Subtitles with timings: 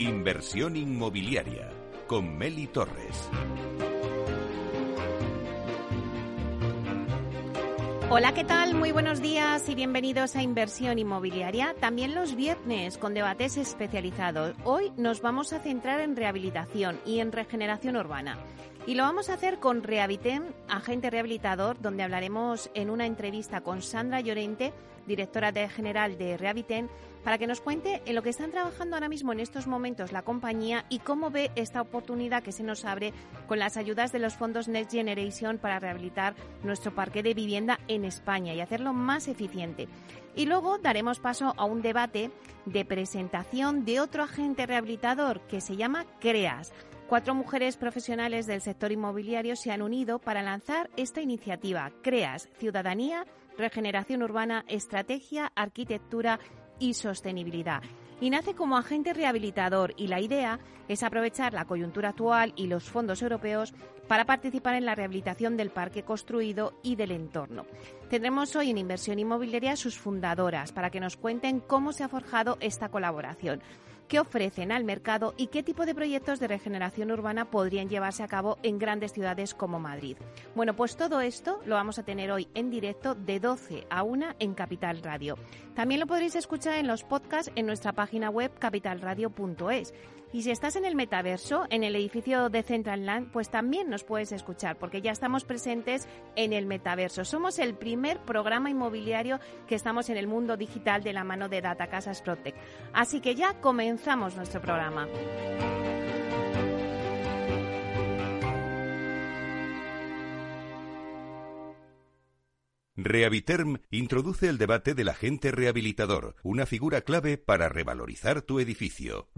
[0.00, 1.72] Inversión inmobiliaria
[2.06, 3.28] con Meli Torres.
[8.08, 8.76] Hola, ¿qué tal?
[8.76, 11.74] Muy buenos días y bienvenidos a Inversión Inmobiliaria.
[11.80, 14.54] También los viernes con debates especializados.
[14.62, 18.38] Hoy nos vamos a centrar en rehabilitación y en regeneración urbana.
[18.88, 23.82] Y lo vamos a hacer con Rehabitem, agente rehabilitador, donde hablaremos en una entrevista con
[23.82, 24.72] Sandra Llorente,
[25.06, 26.88] directora general de Rehabitem,
[27.22, 30.22] para que nos cuente en lo que están trabajando ahora mismo en estos momentos la
[30.22, 33.12] compañía y cómo ve esta oportunidad que se nos abre
[33.46, 38.06] con las ayudas de los fondos Next Generation para rehabilitar nuestro parque de vivienda en
[38.06, 39.86] España y hacerlo más eficiente.
[40.34, 42.30] Y luego daremos paso a un debate
[42.64, 46.72] de presentación de otro agente rehabilitador que se llama CREAS
[47.08, 53.24] Cuatro mujeres profesionales del sector inmobiliario se han unido para lanzar esta iniciativa, CREAS, Ciudadanía,
[53.56, 56.38] Regeneración Urbana, Estrategia, Arquitectura
[56.78, 57.82] y Sostenibilidad.
[58.20, 62.84] Y nace como agente rehabilitador y la idea es aprovechar la coyuntura actual y los
[62.84, 63.72] fondos europeos
[64.06, 67.64] para participar en la rehabilitación del parque construido y del entorno.
[68.10, 72.58] Tendremos hoy en Inversión Inmobiliaria sus fundadoras para que nos cuenten cómo se ha forjado
[72.60, 73.62] esta colaboración
[74.08, 78.28] qué ofrecen al mercado y qué tipo de proyectos de regeneración urbana podrían llevarse a
[78.28, 80.16] cabo en grandes ciudades como Madrid.
[80.54, 84.34] Bueno, pues todo esto lo vamos a tener hoy en directo de 12 a 1
[84.38, 85.36] en Capital Radio.
[85.78, 89.94] También lo podréis escuchar en los podcasts en nuestra página web capitalradio.es.
[90.32, 94.02] Y si estás en el metaverso, en el edificio de Central Land, pues también nos
[94.02, 97.24] puedes escuchar, porque ya estamos presentes en el metaverso.
[97.24, 101.60] Somos el primer programa inmobiliario que estamos en el mundo digital de la mano de
[101.60, 102.56] Data Casas Protec.
[102.92, 105.06] Así que ya comenzamos nuestro programa.
[113.00, 119.28] Rehabiterm introduce el debate del agente rehabilitador, una figura clave para revalorizar tu edificio.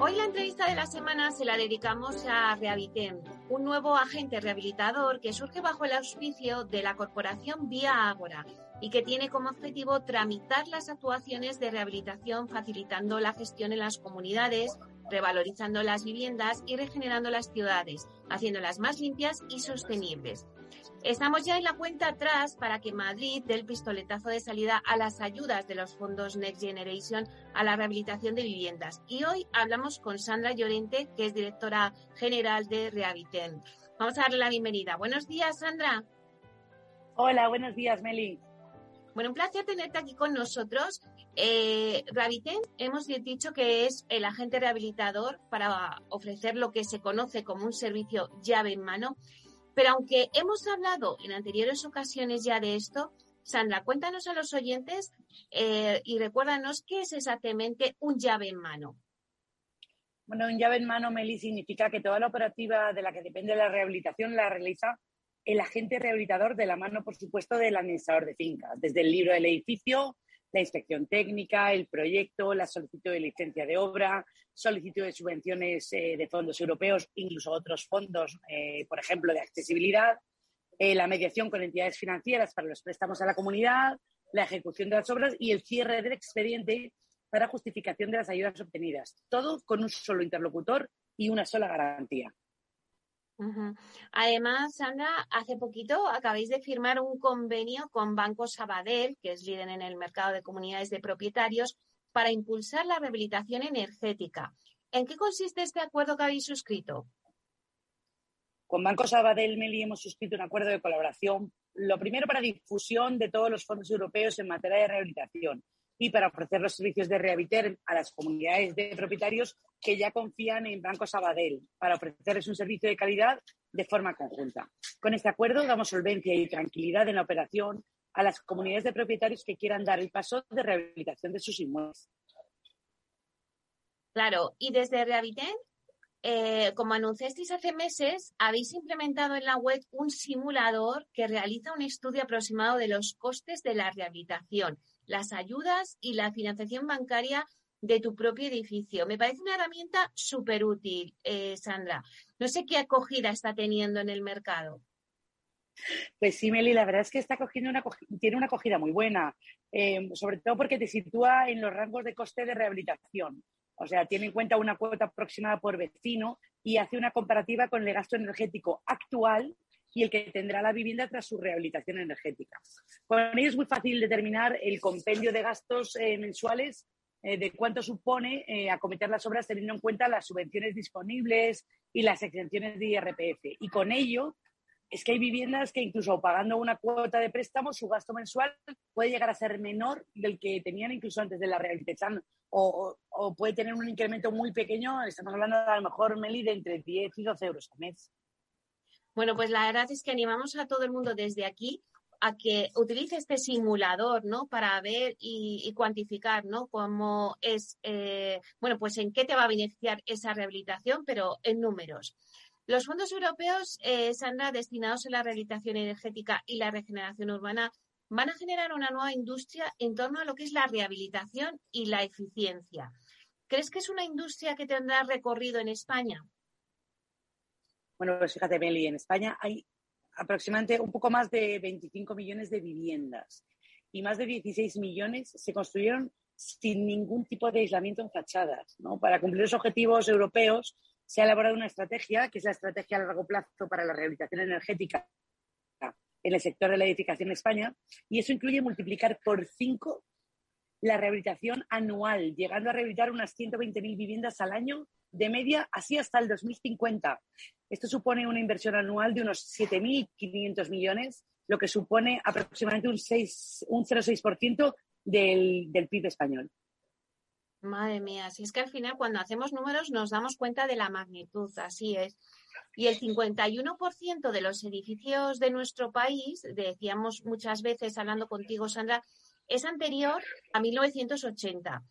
[0.00, 5.20] Hoy la entrevista de la semana se la dedicamos a Rehabitem, un nuevo agente rehabilitador
[5.20, 8.46] que surge bajo el auspicio de la corporación Vía Ágora
[8.80, 13.98] y que tiene como objetivo tramitar las actuaciones de rehabilitación facilitando la gestión en las
[13.98, 14.78] comunidades,
[15.10, 20.46] revalorizando las viviendas y regenerando las ciudades, haciéndolas más limpias y sostenibles.
[21.04, 24.96] Estamos ya en la cuenta atrás para que Madrid dé el pistoletazo de salida a
[24.96, 29.00] las ayudas de los fondos Next Generation a la rehabilitación de viviendas.
[29.06, 33.62] Y hoy hablamos con Sandra Llorente, que es directora general de Rehabitem.
[33.98, 34.96] Vamos a darle la bienvenida.
[34.96, 36.04] Buenos días, Sandra.
[37.14, 38.40] Hola, buenos días, Meli.
[39.14, 41.00] Bueno, un placer tenerte aquí con nosotros.
[41.36, 42.04] Eh,
[42.76, 47.72] hemos dicho que es el agente rehabilitador para ofrecer lo que se conoce como un
[47.72, 49.16] servicio llave en mano.
[49.78, 53.12] Pero aunque hemos hablado en anteriores ocasiones ya de esto,
[53.44, 55.12] Sandra, cuéntanos a los oyentes
[55.52, 58.96] eh, y recuérdanos qué es exactamente un llave en mano.
[60.26, 63.54] Bueno, un llave en mano, Meli, significa que toda la operativa de la que depende
[63.54, 64.98] la rehabilitación la realiza
[65.44, 69.32] el agente rehabilitador de la mano, por supuesto, del administrador de fincas, desde el libro
[69.32, 70.16] del edificio
[70.52, 76.16] la inspección técnica, el proyecto, la solicitud de licencia de obra, solicitud de subvenciones eh,
[76.16, 80.18] de fondos europeos, incluso otros fondos, eh, por ejemplo, de accesibilidad,
[80.78, 83.98] eh, la mediación con entidades financieras para los préstamos a la comunidad,
[84.32, 86.92] la ejecución de las obras y el cierre del expediente
[87.30, 89.14] para justificación de las ayudas obtenidas.
[89.28, 92.32] Todo con un solo interlocutor y una sola garantía.
[94.12, 99.68] Además, Sandra, hace poquito acabáis de firmar un convenio con Banco Sabadell, que es líder
[99.68, 101.78] en el mercado de comunidades de propietarios,
[102.12, 104.52] para impulsar la rehabilitación energética.
[104.90, 107.06] ¿En qué consiste este acuerdo que habéis suscrito?
[108.66, 113.30] Con Banco Sabadell, Meli, hemos suscrito un acuerdo de colaboración, lo primero para difusión de
[113.30, 115.62] todos los fondos europeos en materia de rehabilitación
[115.98, 120.66] y para ofrecer los servicios de Rehabiter a las comunidades de propietarios que ya confían
[120.66, 123.40] en Banco Sabadell para ofrecerles un servicio de calidad
[123.72, 124.70] de forma conjunta.
[125.00, 127.84] Con este acuerdo damos solvencia y tranquilidad en la operación
[128.14, 132.08] a las comunidades de propietarios que quieran dar el paso de rehabilitación de sus inmuebles.
[134.12, 135.54] Claro, y desde Rehabiter,
[136.22, 141.82] eh, como anunciasteis hace meses, habéis implementado en la web un simulador que realiza un
[141.82, 144.78] estudio aproximado de los costes de la rehabilitación
[145.08, 147.44] las ayudas y la financiación bancaria
[147.80, 149.06] de tu propio edificio.
[149.06, 152.02] Me parece una herramienta súper útil, eh, Sandra.
[152.38, 154.80] No sé qué acogida está teniendo en el mercado.
[156.18, 157.84] Pues sí, Meli, la verdad es que está cogiendo una,
[158.20, 159.34] tiene una acogida muy buena,
[159.70, 163.42] eh, sobre todo porque te sitúa en los rangos de coste de rehabilitación.
[163.76, 167.86] O sea, tiene en cuenta una cuota aproximada por vecino y hace una comparativa con
[167.86, 169.54] el gasto energético actual
[169.94, 172.60] y el que tendrá la vivienda tras su rehabilitación energética.
[173.06, 176.86] Con ello es muy fácil determinar el compendio de gastos eh, mensuales
[177.22, 182.02] eh, de cuánto supone eh, acometer las obras teniendo en cuenta las subvenciones disponibles y
[182.02, 183.40] las exenciones de IRPF.
[183.58, 184.36] Y con ello
[184.88, 188.54] es que hay viviendas que incluso pagando una cuota de préstamo, su gasto mensual
[188.94, 193.34] puede llegar a ser menor del que tenían incluso antes de la rehabilitación o, o,
[193.34, 197.18] puede tener un incremento muy pequeño, estamos hablando a lo mejor, Meli, de entre 10
[197.18, 198.10] y 12 euros al mes.
[199.18, 201.82] Bueno, pues la verdad es que animamos a todo el mundo desde aquí
[202.20, 204.46] a que utilice este simulador, ¿no?
[204.46, 206.68] Para ver y, cuantificar, ¿no?
[206.68, 211.58] Cómo es, eh, bueno, pues en qué te va a beneficiar esa rehabilitación, pero en
[211.58, 212.14] números.
[212.68, 217.72] Los fondos europeos, eh, Sandra, destinados a la rehabilitación energética y la regeneración urbana,
[218.08, 221.86] van a generar una nueva industria en torno a lo que es la rehabilitación y
[221.86, 222.92] la eficiencia.
[223.48, 226.24] ¿Crees que es una industria que tendrá recorrido en España?
[227.98, 229.66] Bueno, pues fíjate, Meli, en España hay
[230.16, 233.44] aproximadamente un poco más de 25 millones de viviendas
[233.90, 238.76] y más de 16 millones se construyeron sin ningún tipo de aislamiento en fachadas.
[238.78, 238.98] ¿no?
[239.00, 243.00] Para cumplir los objetivos europeos se ha elaborado una estrategia, que es la estrategia a
[243.00, 245.08] largo plazo para la rehabilitación energética
[246.22, 247.74] en el sector de la edificación en España,
[248.08, 250.04] y eso incluye multiplicar por cinco
[250.80, 256.18] la rehabilitación anual, llegando a rehabilitar unas 120.000 viviendas al año de media, así hasta
[256.18, 257.20] el 2050.
[257.70, 263.66] Esto supone una inversión anual de unos 7.500 millones, lo que supone aproximadamente un, 6,
[263.68, 266.50] un 0,6% del, del PIB español.
[267.60, 270.90] Madre mía, si es que al final cuando hacemos números nos damos cuenta de la
[270.90, 272.16] magnitud, así es.
[272.76, 279.02] Y el 51% de los edificios de nuestro país, decíamos muchas veces hablando contigo, Sandra,
[279.48, 281.82] es anterior a 1980.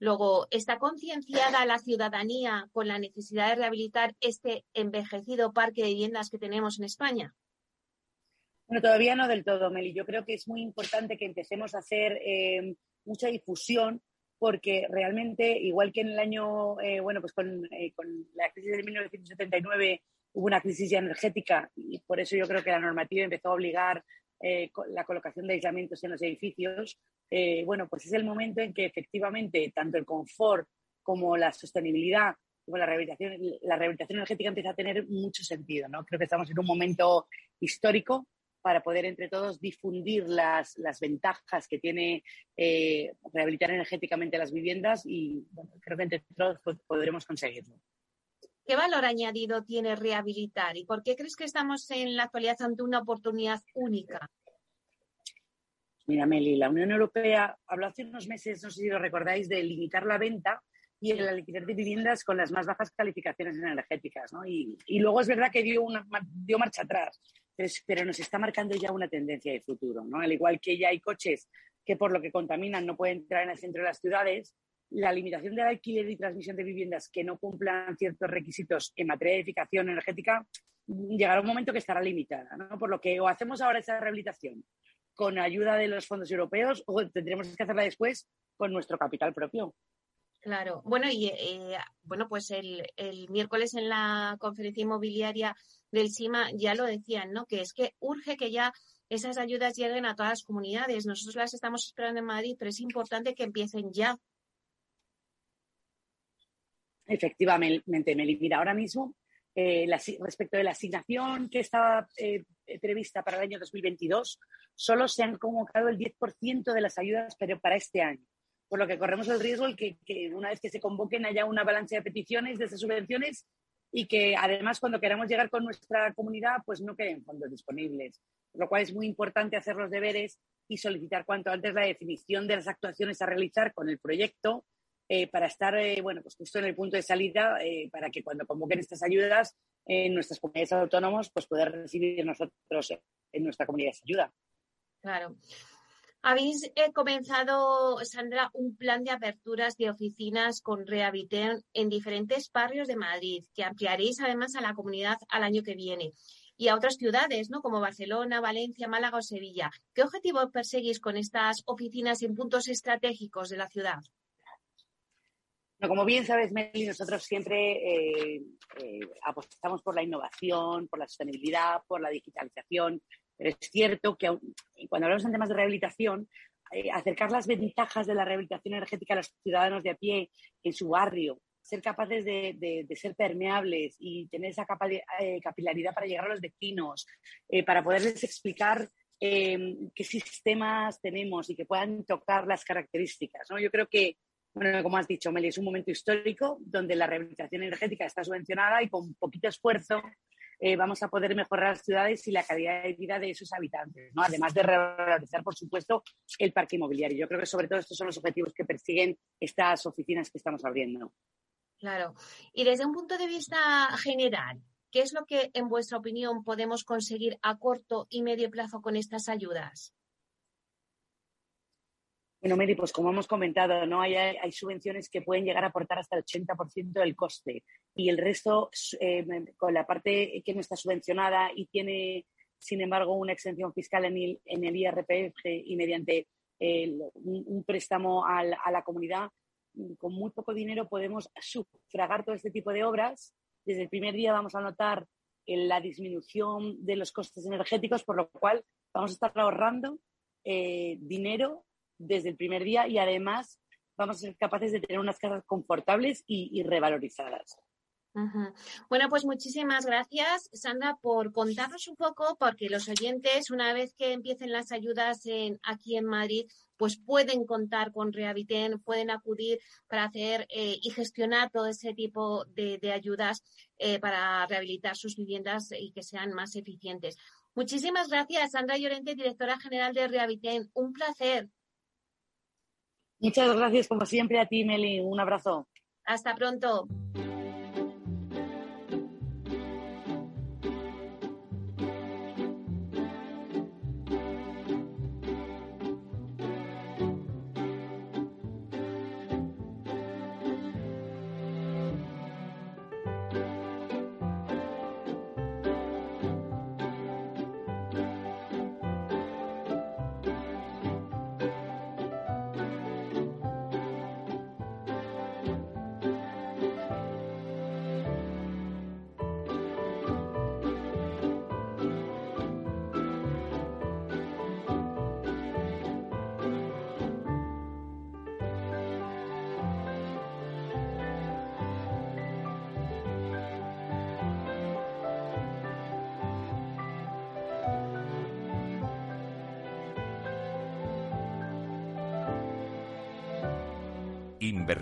[0.00, 6.30] Luego, ¿está concienciada la ciudadanía con la necesidad de rehabilitar este envejecido parque de viviendas
[6.30, 7.34] que tenemos en España?
[8.68, 9.92] Bueno, todavía no del todo, Meli.
[9.94, 14.02] Yo creo que es muy importante que empecemos a hacer eh, mucha difusión
[14.38, 18.76] porque realmente, igual que en el año, eh, bueno, pues con, eh, con, la crisis
[18.76, 20.02] de 1979
[20.34, 24.04] hubo una crisis energética y por eso yo creo que la normativa empezó a obligar
[24.40, 26.98] eh, la colocación de aislamientos en los edificios,
[27.30, 30.68] eh, bueno, pues es el momento en que efectivamente tanto el confort
[31.02, 33.32] como la sostenibilidad como la rehabilitación,
[33.62, 36.04] la rehabilitación energética empieza a tener mucho sentido, ¿no?
[36.04, 37.26] Creo que estamos en un momento
[37.60, 38.26] histórico
[38.60, 42.22] para poder entre todos difundir las, las ventajas que tiene
[42.56, 47.74] eh, rehabilitar energéticamente las viviendas y bueno, creo que entre todos podremos conseguirlo.
[48.68, 52.82] ¿Qué valor añadido tiene rehabilitar y por qué crees que estamos en la actualidad ante
[52.82, 54.30] una oportunidad única?
[56.06, 59.62] Mira, Meli, la Unión Europea habló hace unos meses, no sé si lo recordáis, de
[59.62, 60.62] limitar la venta
[61.00, 64.34] y el alquiler de viviendas con las más bajas calificaciones energéticas.
[64.34, 64.44] ¿no?
[64.44, 67.22] Y, luego es verdad que dio, una, dio marcha atrás,
[67.56, 70.04] pero, pero, nos está marcando ya una tendencia de futuro.
[70.04, 70.20] ¿no?
[70.20, 71.48] Al igual que ya hay coches
[71.86, 74.54] que por lo que contaminan no pueden entrar en el centro de las ciudades,
[74.90, 79.34] la limitación del alquiler y transmisión de viviendas que no cumplan ciertos requisitos en materia
[79.34, 80.46] de edificación energética
[80.86, 82.56] llegará un momento que estará limitada.
[82.56, 82.78] ¿no?
[82.78, 84.64] Por lo que o hacemos ahora esa rehabilitación
[85.14, 89.74] con ayuda de los fondos europeos o tendremos que hacerla después con nuestro capital propio.
[90.40, 95.56] Claro, bueno, y eh, bueno, pues el, el, miércoles en la conferencia inmobiliaria
[95.90, 97.44] del SIMA ya lo decían, ¿no?
[97.46, 98.72] Que es que urge que ya
[99.08, 101.06] esas ayudas lleguen a todas las comunidades.
[101.06, 104.16] Nosotros las estamos esperando en Madrid, pero es importante que empiecen ya.
[107.08, 108.36] Efectivamente, Meli.
[108.38, 109.14] Mira, ahora mismo,
[109.54, 109.86] eh,
[110.20, 112.44] respecto de la asignación que estaba eh,
[112.80, 114.38] prevista para el año 2022,
[114.74, 118.24] solo se han convocado el 10% de las ayudas pero para este año.
[118.68, 121.46] Por lo que corremos el riesgo de que, que, una vez que se convoquen haya
[121.46, 123.46] una avalancha de peticiones de esas subvenciones
[123.90, 128.20] y que además cuando queramos llegar con nuestra comunidad pues no queden fondos disponibles.
[128.52, 130.38] Por lo cual es muy importante hacer los deberes
[130.68, 134.66] y solicitar cuanto antes la definición de las actuaciones a realizar con el proyecto
[135.08, 138.22] eh, para estar, eh, bueno, pues justo en el punto de salida, eh, para que
[138.22, 142.92] cuando convoquen estas ayudas en nuestras comunidades autónomas, pues poder recibir nosotros
[143.32, 144.32] en nuestra comunidad esa ayuda.
[145.00, 145.36] Claro.
[146.20, 152.96] Habéis comenzado, Sandra, un plan de aperturas de oficinas con Rehabilitación en diferentes barrios de
[152.96, 156.12] Madrid, que ampliaréis además a la comunidad al año que viene
[156.58, 157.62] y a otras ciudades, ¿no?
[157.62, 159.70] Como Barcelona, Valencia, Málaga o Sevilla.
[159.94, 164.00] ¿Qué objetivo perseguís con estas oficinas en puntos estratégicos de la ciudad?
[165.86, 168.42] Como bien sabes, Meli, nosotros siempre eh,
[168.82, 173.00] eh, apostamos por la innovación, por la sostenibilidad, por la digitalización,
[173.36, 174.36] pero es cierto que
[174.88, 176.28] cuando hablamos en temas de rehabilitación
[176.72, 180.30] eh, acercar las ventajas de la rehabilitación energética a los ciudadanos de a pie
[180.64, 184.66] en su barrio, ser capaces de, ser permeables y tener esa
[185.20, 187.06] eh, capilaridad para llegar a los vecinos,
[187.64, 188.88] para poderles explicar
[189.20, 193.48] qué sistemas tenemos y que puedan tocar las características.
[193.50, 193.58] ¿no?
[193.58, 194.16] Yo creo que,
[194.54, 198.82] bueno, como has dicho, Meli, es un momento histórico donde la rehabilitación energética está subvencionada
[198.82, 200.00] y con poquito esfuerzo
[200.60, 204.12] eh, vamos a poder mejorar las ciudades y la calidad de vida de sus habitantes,
[204.12, 204.22] ¿no?
[204.22, 206.02] además de revalorizar, por supuesto,
[206.38, 207.18] el parque inmobiliario.
[207.18, 210.64] Yo creo que sobre todo estos son los objetivos que persiguen estas oficinas que estamos
[210.64, 211.12] abriendo.
[211.78, 212.14] Claro.
[212.52, 216.82] Y desde un punto de vista general, ¿qué es lo que, en vuestra opinión, podemos
[216.82, 219.94] conseguir a corto y medio plazo con estas ayudas?
[222.40, 224.00] Bueno, Mary, pues como hemos comentado, ¿no?
[224.00, 227.64] Hay, hay, subvenciones que pueden llegar a aportar hasta el 80% del coste
[227.96, 229.26] y el resto, eh,
[229.56, 232.26] con la parte que no está subvencionada y tiene,
[232.58, 236.28] sin embargo, una exención fiscal en el, en el IRPF y mediante
[236.60, 239.30] un, préstamo a la comunidad,
[239.98, 243.34] con muy poco dinero podemos sufragar todo este tipo de obras.
[243.64, 245.06] Desde el primer día vamos a notar
[245.46, 249.98] la disminución de los costes energéticos, por lo cual vamos a estar ahorrando
[250.44, 251.64] eh, dinero
[251.98, 253.60] desde el primer día y además
[253.96, 257.58] vamos a ser capaces de tener unas casas confortables y, revalorizadas.
[258.88, 264.12] Bueno, pues muchísimas gracias, Sandra, por contarnos un poco, porque los oyentes, una vez que
[264.12, 270.04] empiecen las ayudas en, aquí en Madrid, pues pueden contar con Rehabiten, pueden acudir para
[270.04, 273.44] hacer eh, y gestionar todo ese tipo de, ayudas
[273.78, 277.16] eh, para rehabilitar sus viviendas y que sean más eficientes.
[277.54, 280.70] Muchísimas gracias, Sandra Llorente, directora general de Rehabiten.
[280.74, 281.48] Un placer.
[283.20, 285.00] Muchas gracias, como siempre, a ti, Meli.
[285.00, 285.66] Un abrazo.
[286.04, 286.86] Hasta pronto.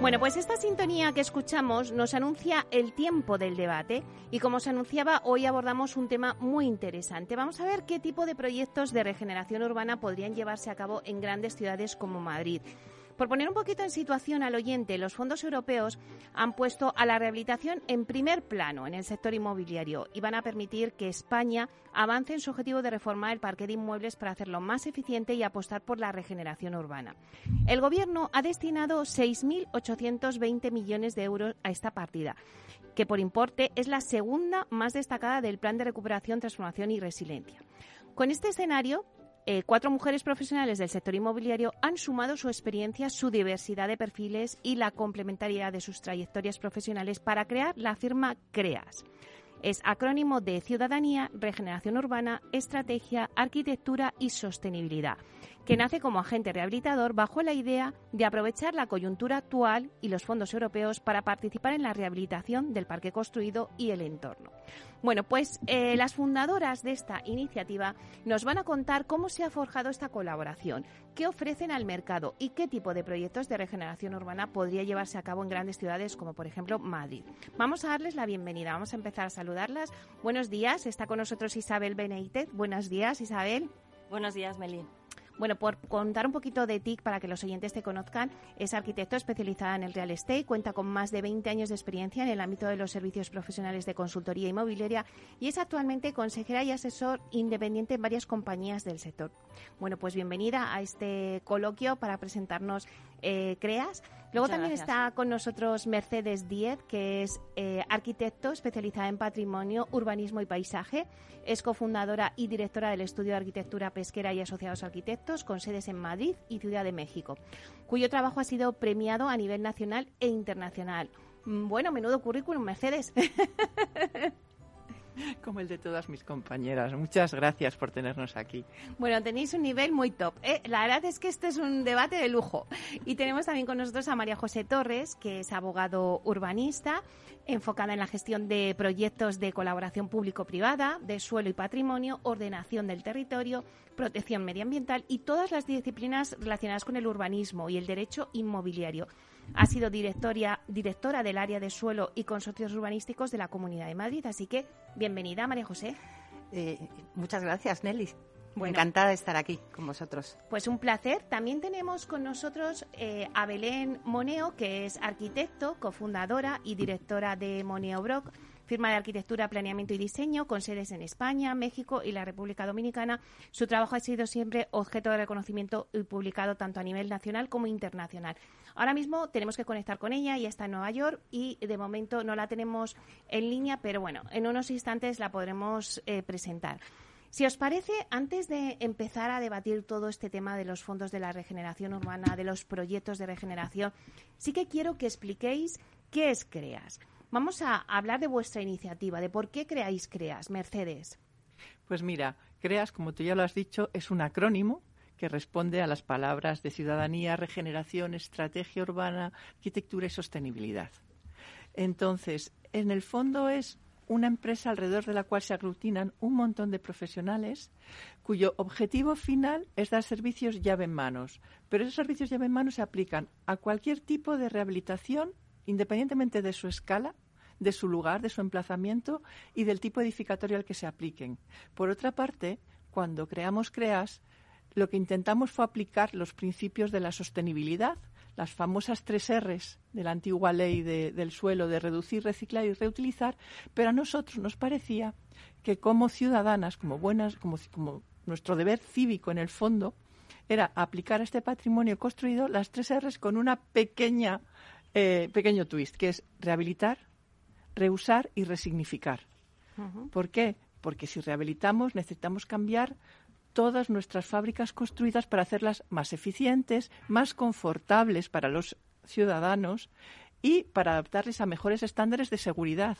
[0.00, 4.70] Bueno, pues esta sintonía que escuchamos nos anuncia el tiempo del debate y como se
[4.70, 7.34] anunciaba, hoy abordamos un tema muy interesante.
[7.34, 11.20] Vamos a ver qué tipo de proyectos de regeneración urbana podrían llevarse a cabo en
[11.20, 12.62] grandes ciudades como Madrid.
[13.18, 15.98] Por poner un poquito en situación al oyente, los fondos europeos
[16.34, 20.42] han puesto a la rehabilitación en primer plano en el sector inmobiliario y van a
[20.42, 24.60] permitir que España avance en su objetivo de reformar el parque de inmuebles para hacerlo
[24.60, 27.16] más eficiente y apostar por la regeneración urbana.
[27.66, 32.36] El Gobierno ha destinado 6.820 millones de euros a esta partida
[32.94, 37.62] que por importe es la segunda más destacada del Plan de Recuperación, Transformación y Resiliencia.
[38.16, 39.04] Con este escenario,
[39.50, 44.58] eh, cuatro mujeres profesionales del sector inmobiliario han sumado su experiencia, su diversidad de perfiles
[44.62, 49.06] y la complementariedad de sus trayectorias profesionales para crear la firma CREAS.
[49.62, 55.16] Es acrónimo de Ciudadanía, Regeneración Urbana, Estrategia, Arquitectura y Sostenibilidad
[55.68, 60.24] que nace como agente rehabilitador bajo la idea de aprovechar la coyuntura actual y los
[60.24, 64.50] fondos europeos para participar en la rehabilitación del parque construido y el entorno.
[65.02, 69.50] Bueno, pues eh, las fundadoras de esta iniciativa nos van a contar cómo se ha
[69.50, 74.46] forjado esta colaboración, qué ofrecen al mercado y qué tipo de proyectos de regeneración urbana
[74.46, 77.24] podría llevarse a cabo en grandes ciudades como por ejemplo Madrid.
[77.58, 79.92] Vamos a darles la bienvenida, vamos a empezar a saludarlas.
[80.22, 82.48] Buenos días, está con nosotros Isabel Benítez.
[82.54, 83.68] Buenos días, Isabel.
[84.08, 84.86] Buenos días, Meli.
[85.38, 89.14] Bueno, por contar un poquito de TIC para que los oyentes te conozcan, es arquitecto
[89.14, 92.40] especializada en el real estate, cuenta con más de 20 años de experiencia en el
[92.40, 95.06] ámbito de los servicios profesionales de consultoría inmobiliaria
[95.38, 99.30] y es actualmente consejera y asesor independiente en varias compañías del sector.
[99.78, 102.88] Bueno, pues bienvenida a este coloquio para presentarnos
[103.22, 104.02] eh, CREAS.
[104.32, 110.42] Luego también está con nosotros Mercedes Diez, que es eh, arquitecto especializada en patrimonio, urbanismo
[110.42, 111.06] y paisaje.
[111.46, 115.96] Es cofundadora y directora del Estudio de Arquitectura Pesquera y Asociados Arquitectos, con sedes en
[115.96, 117.38] Madrid y Ciudad de México,
[117.86, 121.08] cuyo trabajo ha sido premiado a nivel nacional e internacional.
[121.46, 123.14] Mm, bueno, menudo currículum, Mercedes.
[125.44, 126.92] como el de todas mis compañeras.
[126.94, 128.64] Muchas gracias por tenernos aquí.
[128.98, 130.34] Bueno, tenéis un nivel muy top.
[130.42, 130.60] ¿eh?
[130.64, 132.66] La verdad es que este es un debate de lujo.
[133.04, 137.02] Y tenemos también con nosotros a María José Torres, que es abogado urbanista,
[137.46, 143.02] enfocada en la gestión de proyectos de colaboración público-privada, de suelo y patrimonio, ordenación del
[143.02, 143.64] territorio,
[143.96, 149.08] protección medioambiental y todas las disciplinas relacionadas con el urbanismo y el derecho inmobiliario.
[149.54, 153.94] Ha sido directoria, directora del área de suelo y consorcios urbanísticos de la Comunidad de
[153.94, 154.24] Madrid.
[154.26, 155.96] Así que bienvenida, María José.
[156.52, 156.78] Eh,
[157.14, 158.08] muchas gracias, Nelly.
[158.56, 160.36] Encantada de estar aquí con vosotros.
[160.50, 161.22] Pues un placer.
[161.22, 167.62] También tenemos con nosotros eh, a Belén Moneo, que es arquitecto, cofundadora y directora de
[167.62, 168.32] Moneo Brock
[168.68, 173.20] firma de arquitectura, planeamiento y diseño, con sedes en España, México y la República Dominicana.
[173.50, 177.66] Su trabajo ha sido siempre objeto de reconocimiento y publicado tanto a nivel nacional como
[177.66, 178.36] internacional.
[178.78, 182.22] Ahora mismo tenemos que conectar con ella, y está en Nueva York y de momento
[182.22, 182.94] no la tenemos
[183.26, 186.78] en línea, pero bueno, en unos instantes la podremos eh, presentar.
[187.28, 191.18] Si os parece, antes de empezar a debatir todo este tema de los fondos de
[191.18, 193.92] la regeneración urbana, de los proyectos de regeneración,
[194.36, 195.80] sí que quiero que expliquéis
[196.12, 197.00] qué es CREAS.
[197.32, 201.18] Vamos a hablar de vuestra iniciativa, de por qué creáis CREAS, Mercedes.
[201.88, 204.84] Pues mira, CREAS, como tú ya lo has dicho, es un acrónimo
[205.18, 210.90] que responde a las palabras de ciudadanía, regeneración, estrategia urbana, arquitectura y sostenibilidad.
[211.74, 216.70] Entonces, en el fondo es una empresa alrededor de la cual se aglutinan un montón
[216.70, 217.70] de profesionales
[218.22, 221.40] cuyo objetivo final es dar servicios llave en manos.
[221.68, 225.32] Pero esos servicios llave en manos se aplican a cualquier tipo de rehabilitación
[225.66, 227.14] independientemente de su escala,
[227.60, 229.22] de su lugar, de su emplazamiento
[229.54, 231.38] y del tipo edificatorio al que se apliquen.
[231.74, 232.58] Por otra parte,
[232.90, 234.22] cuando creamos CREAS,
[234.78, 237.98] lo que intentamos fue aplicar los principios de la sostenibilidad,
[238.36, 243.36] las famosas tres R's de la antigua ley del suelo de reducir, reciclar y reutilizar,
[243.74, 245.14] pero a nosotros nos parecía
[245.62, 249.94] que como ciudadanas, como buenas, como, como nuestro deber cívico en el fondo,
[250.48, 254.40] era aplicar a este patrimonio construido las tres R's con una pequeña
[254.94, 256.98] eh, pequeño twist, que es rehabilitar,
[257.74, 259.26] reusar y resignificar.
[260.10, 260.56] ¿Por qué?
[260.80, 262.96] Porque si rehabilitamos necesitamos cambiar
[263.58, 269.90] todas nuestras fábricas construidas para hacerlas más eficientes, más confortables para los ciudadanos
[270.40, 272.96] y para adaptarles a mejores estándares de seguridad.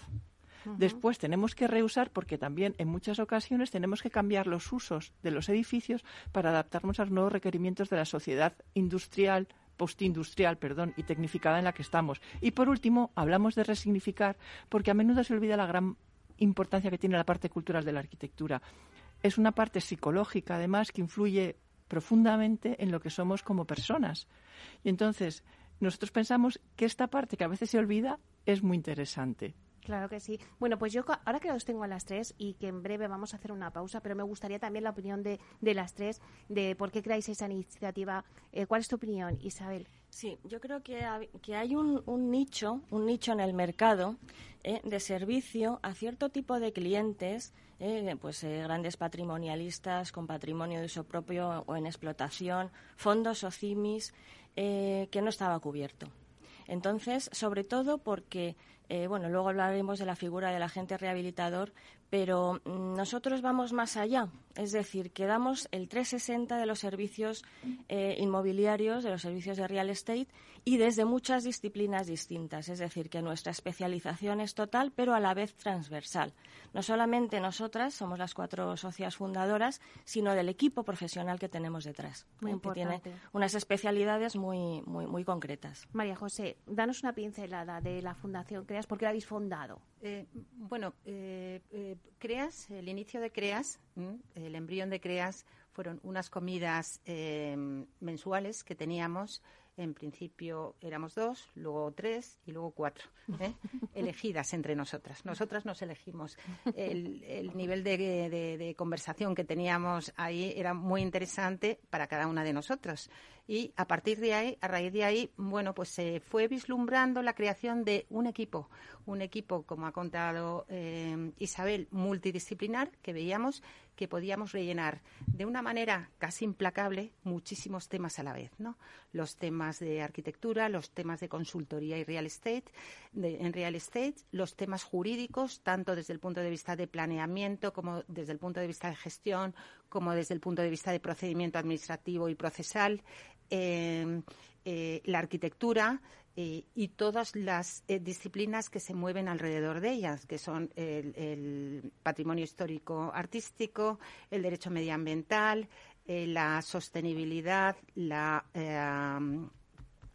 [0.64, 5.30] Después tenemos que reusar porque también en muchas ocasiones tenemos que cambiar los usos de
[5.30, 11.04] los edificios para adaptarnos a los nuevos requerimientos de la sociedad industrial, postindustrial, perdón, y
[11.04, 12.20] tecnificada en la que estamos.
[12.40, 14.36] Y por último, hablamos de resignificar
[14.68, 15.96] porque a menudo se olvida la gran
[16.38, 18.60] importancia que tiene la parte cultural de la arquitectura.
[19.22, 21.56] Es una parte psicológica, además, que influye
[21.88, 24.28] profundamente en lo que somos como personas.
[24.84, 25.42] Y entonces,
[25.80, 29.54] nosotros pensamos que esta parte que a veces se olvida es muy interesante.
[29.80, 30.38] Claro que sí.
[30.58, 33.32] Bueno, pues yo ahora que los tengo a las tres y que en breve vamos
[33.32, 36.76] a hacer una pausa, pero me gustaría también la opinión de, de las tres de
[36.76, 38.24] por qué creáis esa iniciativa.
[38.52, 39.88] Eh, ¿Cuál es tu opinión, Isabel?
[40.10, 41.06] Sí, yo creo que,
[41.42, 44.16] que hay un, un, nicho, un nicho en el mercado
[44.64, 50.86] eh, de servicio a cierto tipo de clientes, eh, pues grandes patrimonialistas con patrimonio de
[50.86, 54.12] uso propio o en explotación, fondos o CIMIS,
[54.56, 56.08] que no estaba cubierto.
[56.66, 58.56] Entonces, sobre todo porque
[58.90, 61.72] Eh, bueno, luego hablaremos de la figura del agente rehabilitador,
[62.08, 67.44] pero mm, nosotros vamos más allá, es decir, que damos el 360 de los servicios
[67.88, 70.28] eh, inmobiliarios, de los servicios de real estate
[70.64, 75.34] y desde muchas disciplinas distintas, es decir, que nuestra especialización es total, pero a la
[75.34, 76.34] vez transversal.
[76.74, 82.26] No solamente nosotras somos las cuatro socias fundadoras, sino del equipo profesional que tenemos detrás,
[82.40, 83.00] muy que tiene
[83.32, 85.88] unas especialidades muy, muy, muy concretas.
[85.92, 89.80] María José, danos una pincelada de la Fundación CREAS, ¿por qué la habéis fundado?
[90.00, 93.80] Eh, bueno, eh, eh, CREAS, el inicio de CREAS,
[94.48, 97.00] el embrión de CREAS, fueron unas comidas
[98.00, 99.42] mensuales que teníamos
[99.78, 103.08] en principio éramos dos, luego tres y luego cuatro,
[103.94, 105.24] elegidas entre nosotras.
[105.24, 106.36] Nosotras nos elegimos.
[106.74, 113.08] El, nivel de, conversación que teníamos ahí era muy interesante para cada una de nosotras.
[113.48, 117.32] Y a partir de ahí, a raíz de ahí, bueno, pues se fue vislumbrando la
[117.32, 118.68] creación de un equipo,
[119.06, 123.62] un equipo, como ha contado eh, Isabel, multidisciplinar, que veíamos
[123.98, 128.78] que podíamos rellenar de una manera casi implacable muchísimos temas a la vez, ¿no?
[129.10, 132.70] Los temas de arquitectura, los temas de consultoría y real estate,
[133.16, 138.04] en real estate, los temas jurídicos, tanto desde el punto de vista de planeamiento como
[138.06, 139.52] desde el punto de vista de gestión,
[139.88, 143.02] como desde el punto de vista de procedimiento administrativo y procesal,
[143.50, 144.22] Em,
[144.64, 146.02] eh, la arquitectura
[146.36, 151.90] eh, y todas las eh, disciplinas que se mueven alrededor de ellas, que son el,
[152.02, 153.98] patrimonio histórico artístico,
[154.30, 155.68] el derecho medioambiental,
[156.06, 158.44] la sostenibilidad, la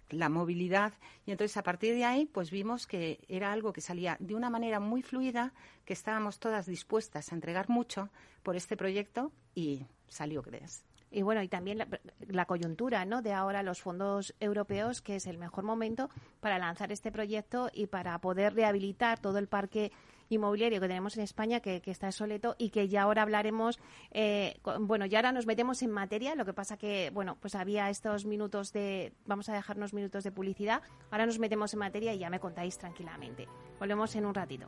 [0.09, 0.93] la movilidad.
[1.25, 4.49] Y entonces a partir de ahí pues vimos que era algo que salía de una
[4.49, 5.53] manera muy fluida
[5.85, 8.09] que estábamos todas dispuestas a entregar mucho
[8.43, 11.85] por este proyecto y salió crees y bueno, y también
[12.27, 13.21] la, coyuntura, ¿no?
[13.21, 16.09] De ahora los fondos europeos, que es el mejor momento
[16.41, 19.91] para lanzar este proyecto y para poder rehabilitar todo el parque
[20.29, 23.79] inmobiliario que tenemos en España, que, está soleto y que ya ahora hablaremos.
[24.11, 26.33] Eh, bueno, ya ahora nos metemos en materia.
[26.33, 29.13] Lo que pasa que, bueno, pues había estos minutos de.
[29.25, 30.81] Vamos a dejarnos minutos de publicidad.
[31.11, 33.47] Ahora nos metemos en materia y ya me contáis tranquilamente.
[33.79, 34.67] Volvemos en un ratito.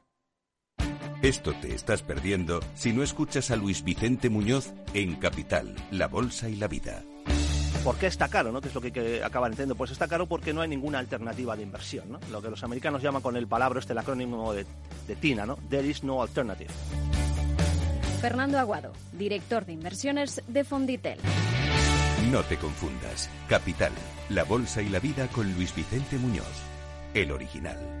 [1.21, 6.49] Esto te estás perdiendo si no escuchas a Luis Vicente Muñoz en Capital, La Bolsa
[6.49, 7.03] y la Vida.
[7.83, 8.51] ¿Por qué está caro?
[8.51, 8.59] ¿no?
[8.59, 9.75] ¿Qué es lo que, que acaban entendiendo?
[9.75, 12.11] Pues está caro porque no hay ninguna alternativa de inversión.
[12.11, 12.19] ¿no?
[12.31, 14.65] Lo que los americanos llaman con el palabra, este el acrónimo de,
[15.07, 15.57] de TINA, ¿no?
[15.69, 16.71] There is no alternative.
[18.19, 21.19] Fernando Aguado, director de inversiones de Fonditel.
[22.31, 23.29] No te confundas.
[23.47, 23.91] Capital,
[24.29, 26.63] la bolsa y la vida con Luis Vicente Muñoz,
[27.13, 28.00] el original.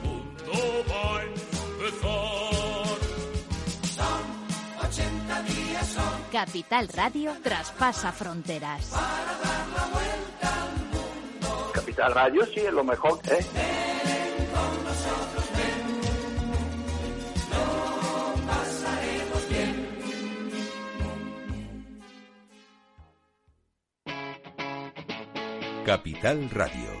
[6.31, 8.91] Capital Radio traspasa fronteras.
[11.73, 13.45] Capital Radio sí es lo mejor, ¿eh?
[25.85, 27.00] Capital Radio.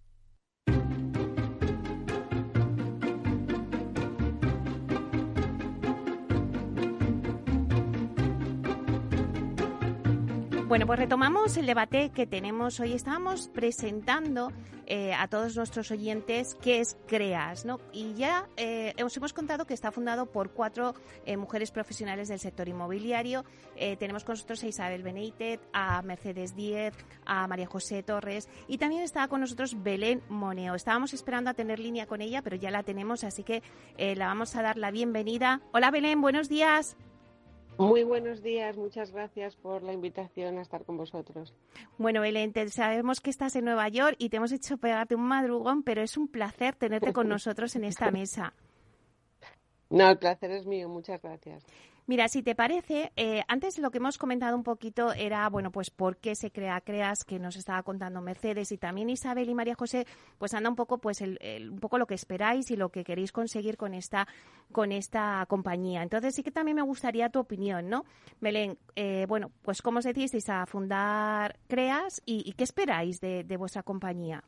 [10.71, 12.93] Bueno, pues retomamos el debate que tenemos hoy.
[12.93, 14.53] Estábamos presentando
[14.85, 17.81] eh, a todos nuestros oyentes qué es CREAS, ¿no?
[17.91, 20.93] Y ya eh, os hemos contado que está fundado por cuatro
[21.25, 23.43] eh, mujeres profesionales del sector inmobiliario.
[23.75, 26.93] tenemos con nosotros a Isabel Benítez, a Mercedes Díez,
[27.25, 30.73] a María José Torres y también está con nosotros Belén Moneo.
[30.75, 33.61] Estábamos esperando a tener línea con ella, pero ya la tenemos, así que
[33.97, 35.59] la vamos a dar la bienvenida.
[35.73, 36.95] Hola Belén, buenos días.
[37.77, 41.53] Muy buenos días, muchas gracias por la invitación a estar con vosotros.
[41.97, 45.83] Bueno, Belén, sabemos que estás en Nueva York y te hemos hecho pegarte un madrugón,
[45.83, 48.53] pero es un placer tenerte con nosotros en esta mesa.
[49.89, 51.65] No, el placer es mío, muchas gracias.
[52.07, 55.91] Mira, si te parece, eh, antes lo que hemos comentado un poquito era, bueno, pues
[55.91, 59.75] por qué se crea CREAS, que nos estaba contando Mercedes y también Isabel y María
[59.75, 61.37] José, pues anda un poco, pues el,
[61.71, 64.27] un poco lo que esperáis y lo que queréis conseguir con esta,
[64.71, 66.01] con esta compañía.
[66.01, 68.03] Entonces sí que también me gustaría tu opinión, ¿no?
[68.39, 73.83] Belén, eh, bueno, pues cómo os decidisteis a fundar CREAS y, qué esperáis de vuestra
[73.83, 74.43] compañía.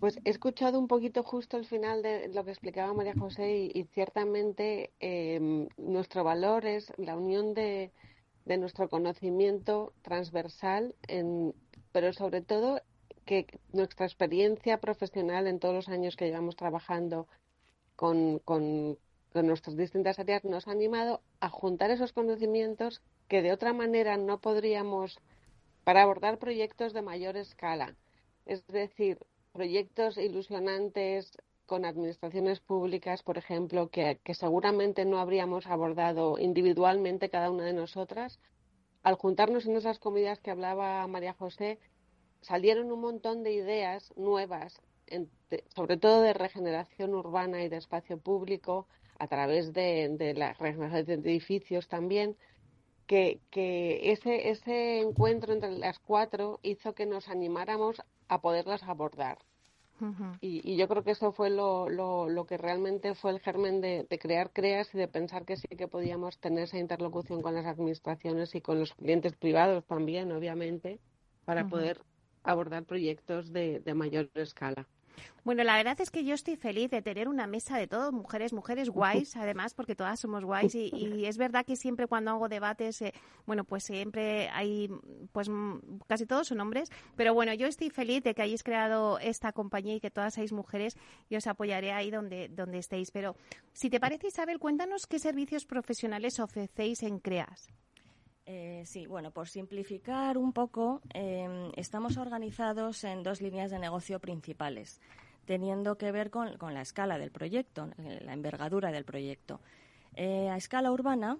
[0.00, 3.84] Pues he escuchado un poquito justo el final de lo que explicaba María José y,
[3.92, 7.92] ciertamente em, nuestro valor es la unión de,
[8.46, 10.96] nuestro conocimiento transversal,
[11.92, 12.80] pero sobre todo
[13.26, 17.28] que nuestra experiencia profesional en todos los años que llevamos trabajando
[17.94, 18.98] con, con
[19.34, 24.40] nuestras distintas áreas nos ha animado a juntar esos conocimientos que de otra manera no
[24.40, 25.18] podríamos
[25.84, 27.94] para abordar proyectos de mayor escala.
[28.46, 29.18] Es decir,
[29.52, 31.36] proyectos ilusionantes
[31.66, 38.40] con administraciones públicas, por ejemplo, que, seguramente no habríamos abordado individualmente cada una de nosotras,
[39.02, 41.78] al juntarnos en esas comidas que hablaba María José,
[42.40, 44.80] salieron un montón de ideas nuevas,
[45.74, 48.88] sobre todo de regeneración urbana y de espacio público,
[49.20, 52.36] a través de, la regeneración de edificios también,
[53.10, 59.38] que, que ese, ese encuentro entre las cuatro hizo que nos animáramos a poderlas abordar.
[60.40, 64.52] y, yo creo que eso fue lo, lo, que realmente fue el germen de, crear
[64.52, 68.60] CREAS y de pensar que sí que podíamos tener esa interlocución con las administraciones y
[68.60, 71.00] con los clientes privados también, obviamente,
[71.44, 72.00] para poder
[72.44, 74.86] abordar proyectos de mayor escala.
[75.44, 78.52] Bueno, la verdad es que yo estoy feliz de tener una mesa de todo, mujeres,
[78.52, 83.00] mujeres guays, además, porque todas somos guays y, es verdad que siempre cuando hago debates,
[83.02, 83.14] eh,
[83.46, 84.90] bueno, pues siempre hay,
[85.32, 85.48] pues
[86.06, 89.94] casi todos son hombres, pero bueno, yo estoy feliz de que hayáis creado esta compañía
[89.94, 90.96] y que todas seáis mujeres
[91.28, 93.10] y os apoyaré ahí donde, donde estéis.
[93.10, 93.36] Pero
[93.72, 97.72] si te parece, Isabel, cuéntanos qué servicios profesionales ofrecéis en CREAS.
[98.52, 104.18] Eh, sí, bueno, por simplificar un poco, em, estamos organizados en dos líneas de negocio
[104.18, 105.00] principales,
[105.44, 109.60] teniendo que ver con, la escala del proyecto, eh, la envergadura del proyecto.
[110.16, 111.38] Eh, a escala urbana,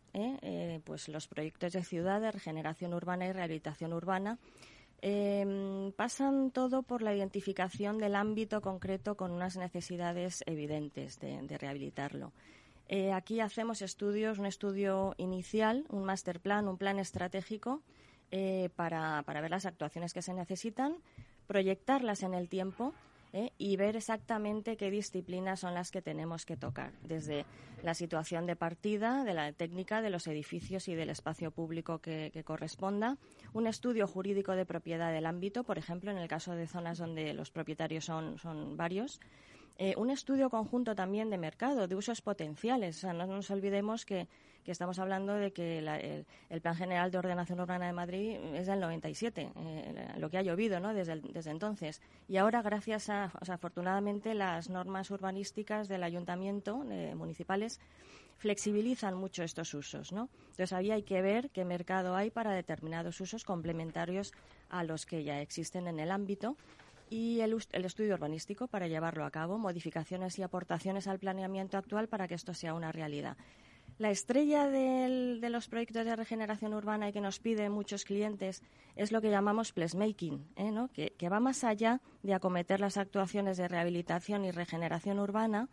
[0.84, 4.38] pues los proyectos de ciudad, de regeneración urbana y rehabilitación urbana
[5.02, 12.32] em, pasan todo por la identificación del ámbito concreto con unas necesidades evidentes de rehabilitarlo.
[12.92, 17.82] Eh, aquí hacemos estudios, un estudio inicial, un master plan, un plan estratégico
[18.32, 20.96] eh, para, ver las actuaciones que se necesitan,
[21.46, 22.92] proyectarlas en el tiempo
[23.32, 27.46] eh, y ver exactamente qué disciplinas son las que tenemos que tocar, desde
[27.84, 32.32] la situación de partida, de la técnica, de los edificios y del espacio público que,
[32.32, 33.18] que, corresponda,
[33.52, 37.34] un estudio jurídico de propiedad del ámbito, por ejemplo, en el caso de zonas donde
[37.34, 39.20] los propietarios son, son varios,
[39.82, 42.98] Eh, un estudio conjunto también de mercado, de usos potenciales.
[42.98, 44.28] O sea, no nos olvidemos que,
[44.66, 49.50] estamos hablando de que el, Plan General de Ordenación Urbana de Madrid es del 97,
[49.56, 50.92] eh, lo que ha llovido ¿no?
[50.92, 52.02] desde, entonces.
[52.28, 57.80] Y ahora, gracias a, o sea, afortunadamente, las normas urbanísticas del ayuntamiento eh, municipales
[58.36, 60.28] flexibilizan mucho estos usos, ¿no?
[60.50, 64.32] Entonces ahí hay que ver qué mercado hay para determinados usos complementarios
[64.68, 66.56] a los que ya existen en el ámbito
[67.10, 72.28] y el, estudio urbanístico para llevarlo a cabo, modificaciones y aportaciones al planeamiento actual para
[72.28, 73.36] que esto sea una realidad.
[73.98, 78.62] La estrella de los proyectos de regeneración urbana y que nos piden muchos clientes
[78.96, 80.70] es lo que llamamos placemaking, ¿eh?
[80.70, 80.88] ¿no?
[80.88, 85.68] que, va más allá de acometer las actuaciones de rehabilitación y regeneración urbana,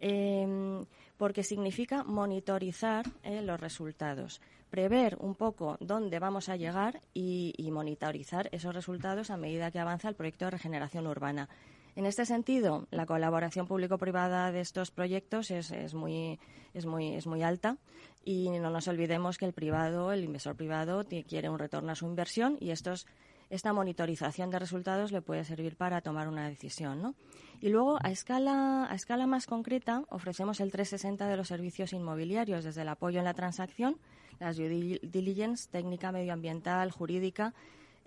[0.00, 3.42] em, porque significa monitorizar ¿eh?
[3.42, 9.70] los resultados prever un poco dónde vamos a llegar y, monitorizar esos resultados a medida
[9.70, 11.48] que avanza el proyecto de regeneración urbana.
[11.96, 16.38] En este sentido, la colaboración público-privada de estos proyectos es, es, muy,
[16.72, 17.76] es, muy, es muy alta
[18.24, 22.06] y no nos olvidemos que el privado, el inversor privado, quiere un retorno a su
[22.06, 23.06] inversión y estos,
[23.50, 27.02] esta monitorización de resultados le puede servir para tomar una decisión.
[27.02, 27.14] ¿no?
[27.60, 32.64] Y luego, a escala, a escala más concreta, ofrecemos el 360 de los servicios inmobiliarios,
[32.64, 33.98] desde el apoyo en la transacción,
[34.40, 37.54] las due diligence, técnica medioambiental, jurídica,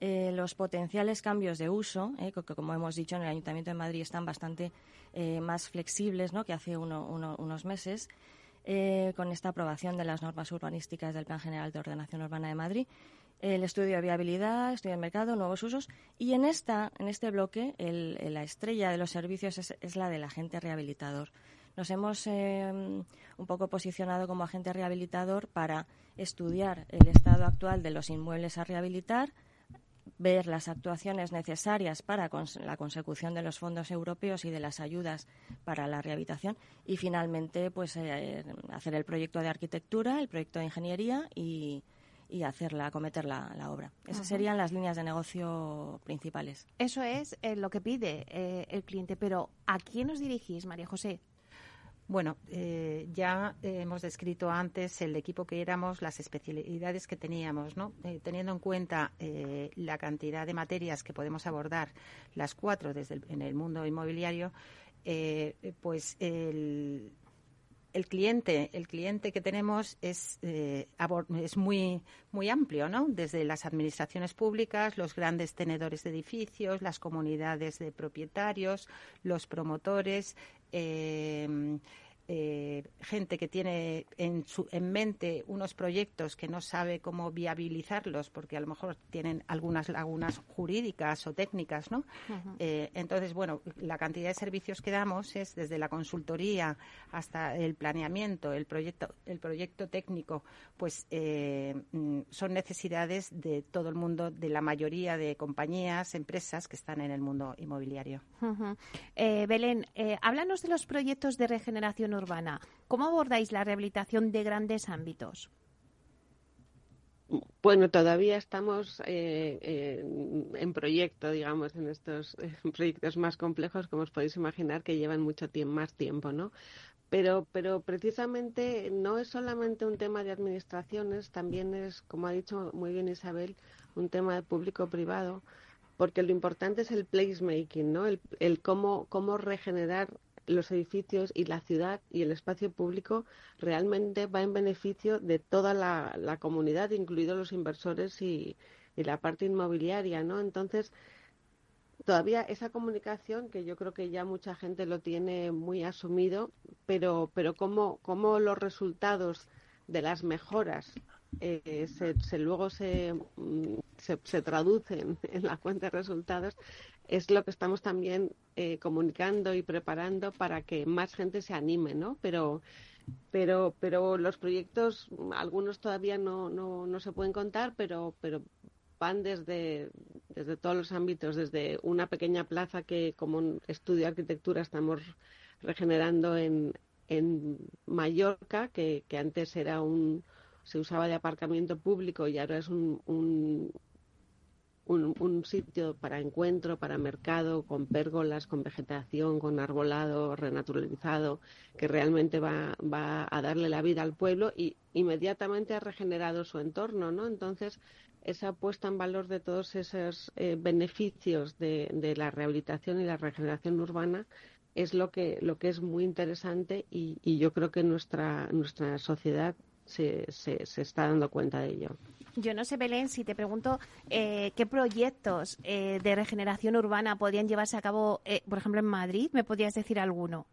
[0.03, 3.75] eh, los potenciales cambios de uso, eh, que, como hemos dicho en el Ayuntamiento de
[3.75, 4.71] Madrid están bastante
[5.13, 6.43] eh, más flexibles ¿no?
[6.43, 8.09] que hace unos meses,
[9.15, 12.87] con esta aprobación de las normas urbanísticas del Plan General de Ordenación Urbana de Madrid,
[13.39, 15.89] el estudio de viabilidad, estudio de mercado, nuevos usos
[16.19, 20.23] y en esta en este bloque la estrella de los servicios es, es la del
[20.23, 21.29] agente rehabilitador.
[21.77, 23.05] Nos hemos un
[23.47, 29.33] poco posicionado como agente rehabilitador para estudiar el estado actual de los inmuebles a rehabilitar,
[30.17, 32.29] ver las actuaciones necesarias para
[32.63, 35.27] la consecución de los fondos europeos y de las ayudas
[35.63, 40.65] para la rehabilitación y finalmente pues eh, hacer el proyecto de arquitectura, el proyecto de
[40.65, 41.83] ingeniería y,
[42.45, 43.91] hacerla, acometer la, obra.
[44.07, 46.65] Esas serían las líneas de negocio principales.
[46.77, 50.85] Eso es eh, lo que pide eh, el cliente, pero ¿a quién os dirigís, María
[50.85, 51.19] José?
[52.11, 57.93] Bueno, eh, ya hemos descrito antes el equipo que éramos, las especialidades que teníamos, ¿no?
[58.03, 61.93] Eh, teniendo en cuenta eh, la cantidad de materias que podemos abordar,
[62.35, 64.51] las cuatro desde en el mundo inmobiliario,
[65.79, 67.13] pues el,
[67.93, 72.01] el cliente, el cliente que tenemos es, es muy,
[72.33, 73.07] muy amplio, ¿no?
[73.07, 78.89] Desde las administraciones públicas, los grandes tenedores de edificios, las comunidades de propietarios,
[79.23, 80.35] los promotores,
[80.71, 81.47] eh,
[82.33, 88.29] eh, gente que tiene en, su, en mente unos proyectos que no sabe cómo viabilizarlos
[88.29, 92.05] porque a lo mejor tienen algunas lagunas jurídicas o técnicas, ¿no?
[92.57, 96.77] Eh, entonces, bueno, la cantidad de servicios que damos es desde la consultoría
[97.11, 100.45] hasta el planeamiento, el proyecto, el proyecto técnico,
[100.77, 106.69] pues eh, mm, son necesidades de todo el mundo, de la mayoría de compañías, empresas
[106.69, 108.21] que están en el mundo inmobiliario.
[109.17, 109.85] Belén,
[110.21, 112.20] háblanos de los proyectos de regeneración
[112.87, 115.49] ¿Cómo abordáis la rehabilitación de grandes ámbitos?
[117.63, 120.03] Bueno, todavía estamos eh, eh,
[120.55, 122.35] en proyecto, digamos, en estos
[122.75, 126.51] proyectos más complejos, como os podéis imaginar, que llevan mucho tiempo, más tiempo, ¿no?
[127.09, 132.71] Pero, pero precisamente no es solamente un tema de administraciones, también es, como ha dicho
[132.73, 133.55] muy bien Isabel,
[133.95, 135.41] un tema de público-privado,
[135.97, 138.07] porque lo importante es el placemaking, ¿no?
[138.07, 140.09] El, el cómo, cómo regenerar
[140.47, 143.25] los edificios y la ciudad y el espacio público
[143.59, 148.57] realmente va en beneficio de toda la, comunidad, incluidos los inversores y,
[148.95, 150.39] la parte inmobiliaria, ¿no?
[150.39, 150.91] Entonces,
[152.05, 156.51] todavía esa comunicación, que yo creo que ya mucha gente lo tiene muy asumido,
[156.85, 159.47] pero, pero cómo, cómo los resultados
[159.87, 160.93] de las mejoras
[161.39, 166.55] eh, se, luego se, mm, se, se, traducen en la cuenta de resultados,
[167.07, 171.93] es lo que estamos también eh, comunicando y preparando para que más gente se anime,
[171.95, 172.17] ¿no?
[172.21, 172.61] Pero,
[173.31, 178.43] pero, pero los proyectos, algunos todavía no, no, no se pueden contar, pero, pero
[178.99, 179.89] van desde,
[180.29, 185.01] desde todos los ámbitos, desde una pequeña plaza que como estudio de arquitectura estamos
[185.61, 186.73] regenerando en,
[187.07, 190.23] en Mallorca, que, que antes era un,
[190.63, 193.71] se usaba de aparcamiento público y ahora es un, un,
[195.43, 201.39] sitio para encuentro, para mercado, con pérgolas, con vegetación, con arbolado renaturalizado,
[201.77, 206.59] que realmente va, va a darle la vida al pueblo y inmediatamente ha regenerado su
[206.59, 207.27] entorno, ¿no?
[207.27, 207.79] Entonces,
[208.23, 213.79] esa puesta en valor de todos esos eh, beneficios de, la rehabilitación y la regeneración
[213.79, 214.27] urbana
[214.75, 218.97] es lo que, lo que es muy interesante y, y yo creo que nuestra, nuestra
[218.99, 219.55] sociedad
[219.91, 221.89] se, se, se, está dando cuenta de ello.
[222.35, 223.79] Yo no sé, Belén, si te pregunto
[224.09, 228.85] eh, qué proyectos eh, de regeneración urbana podrían llevarse a cabo, eh, por ejemplo, en
[228.85, 229.29] Madrid.
[229.33, 230.45] ¿Me podrías decir alguno?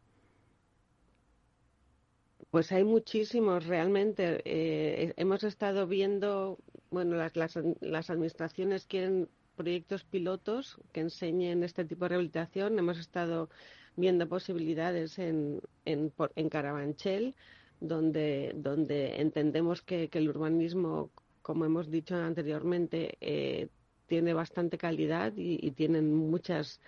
[2.50, 4.40] Pues hay muchísimos realmente.
[4.44, 6.58] Eh, hemos estado viendo,
[6.90, 12.78] bueno, las, las, las, administraciones quieren proyectos pilotos que enseñen este tipo de rehabilitación.
[12.78, 13.50] Hemos estado
[13.96, 17.34] viendo posibilidades en, en, en Carabanchel,
[17.80, 21.10] donde, donde entendemos que, que, el urbanismo,
[21.42, 23.68] como hemos dicho anteriormente, eh,
[24.06, 26.80] tiene bastante calidad y, y tienen muchas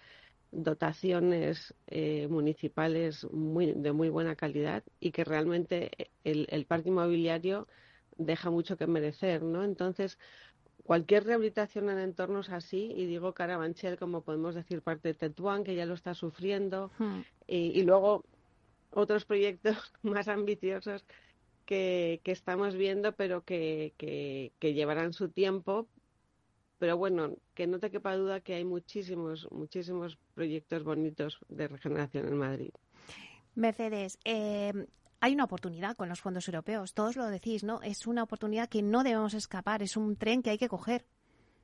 [0.53, 5.91] dotaciones eh, municipales muy, de muy buena calidad y que realmente
[6.25, 7.69] el, el, parque inmobiliario
[8.17, 9.63] deja mucho que merecer, ¿no?
[9.65, 10.19] Entonces,
[10.83, 15.77] cualquier rehabilitación en entornos así, y digo Carabanchel, como podemos decir parte de Tetuán, que
[15.77, 17.21] ya lo está sufriendo, hmm.
[17.47, 18.25] y, y, luego
[18.91, 21.05] otros proyectos más ambiciosos
[21.65, 25.89] que, que estamos viendo, pero que, que, que llevarán su tiempo,
[26.79, 32.27] pero bueno, que no te quepa duda que hay muchísimos, muchísimos proyectos bonitos de regeneración
[32.27, 32.71] en Madrid.
[33.55, 34.73] Mercedes, eh,
[35.21, 37.83] hay una oportunidad con los fondos europeos, todos lo decís, ¿no?
[37.83, 41.05] Es una oportunidad que no debemos escapar, es un tren que hay que coger.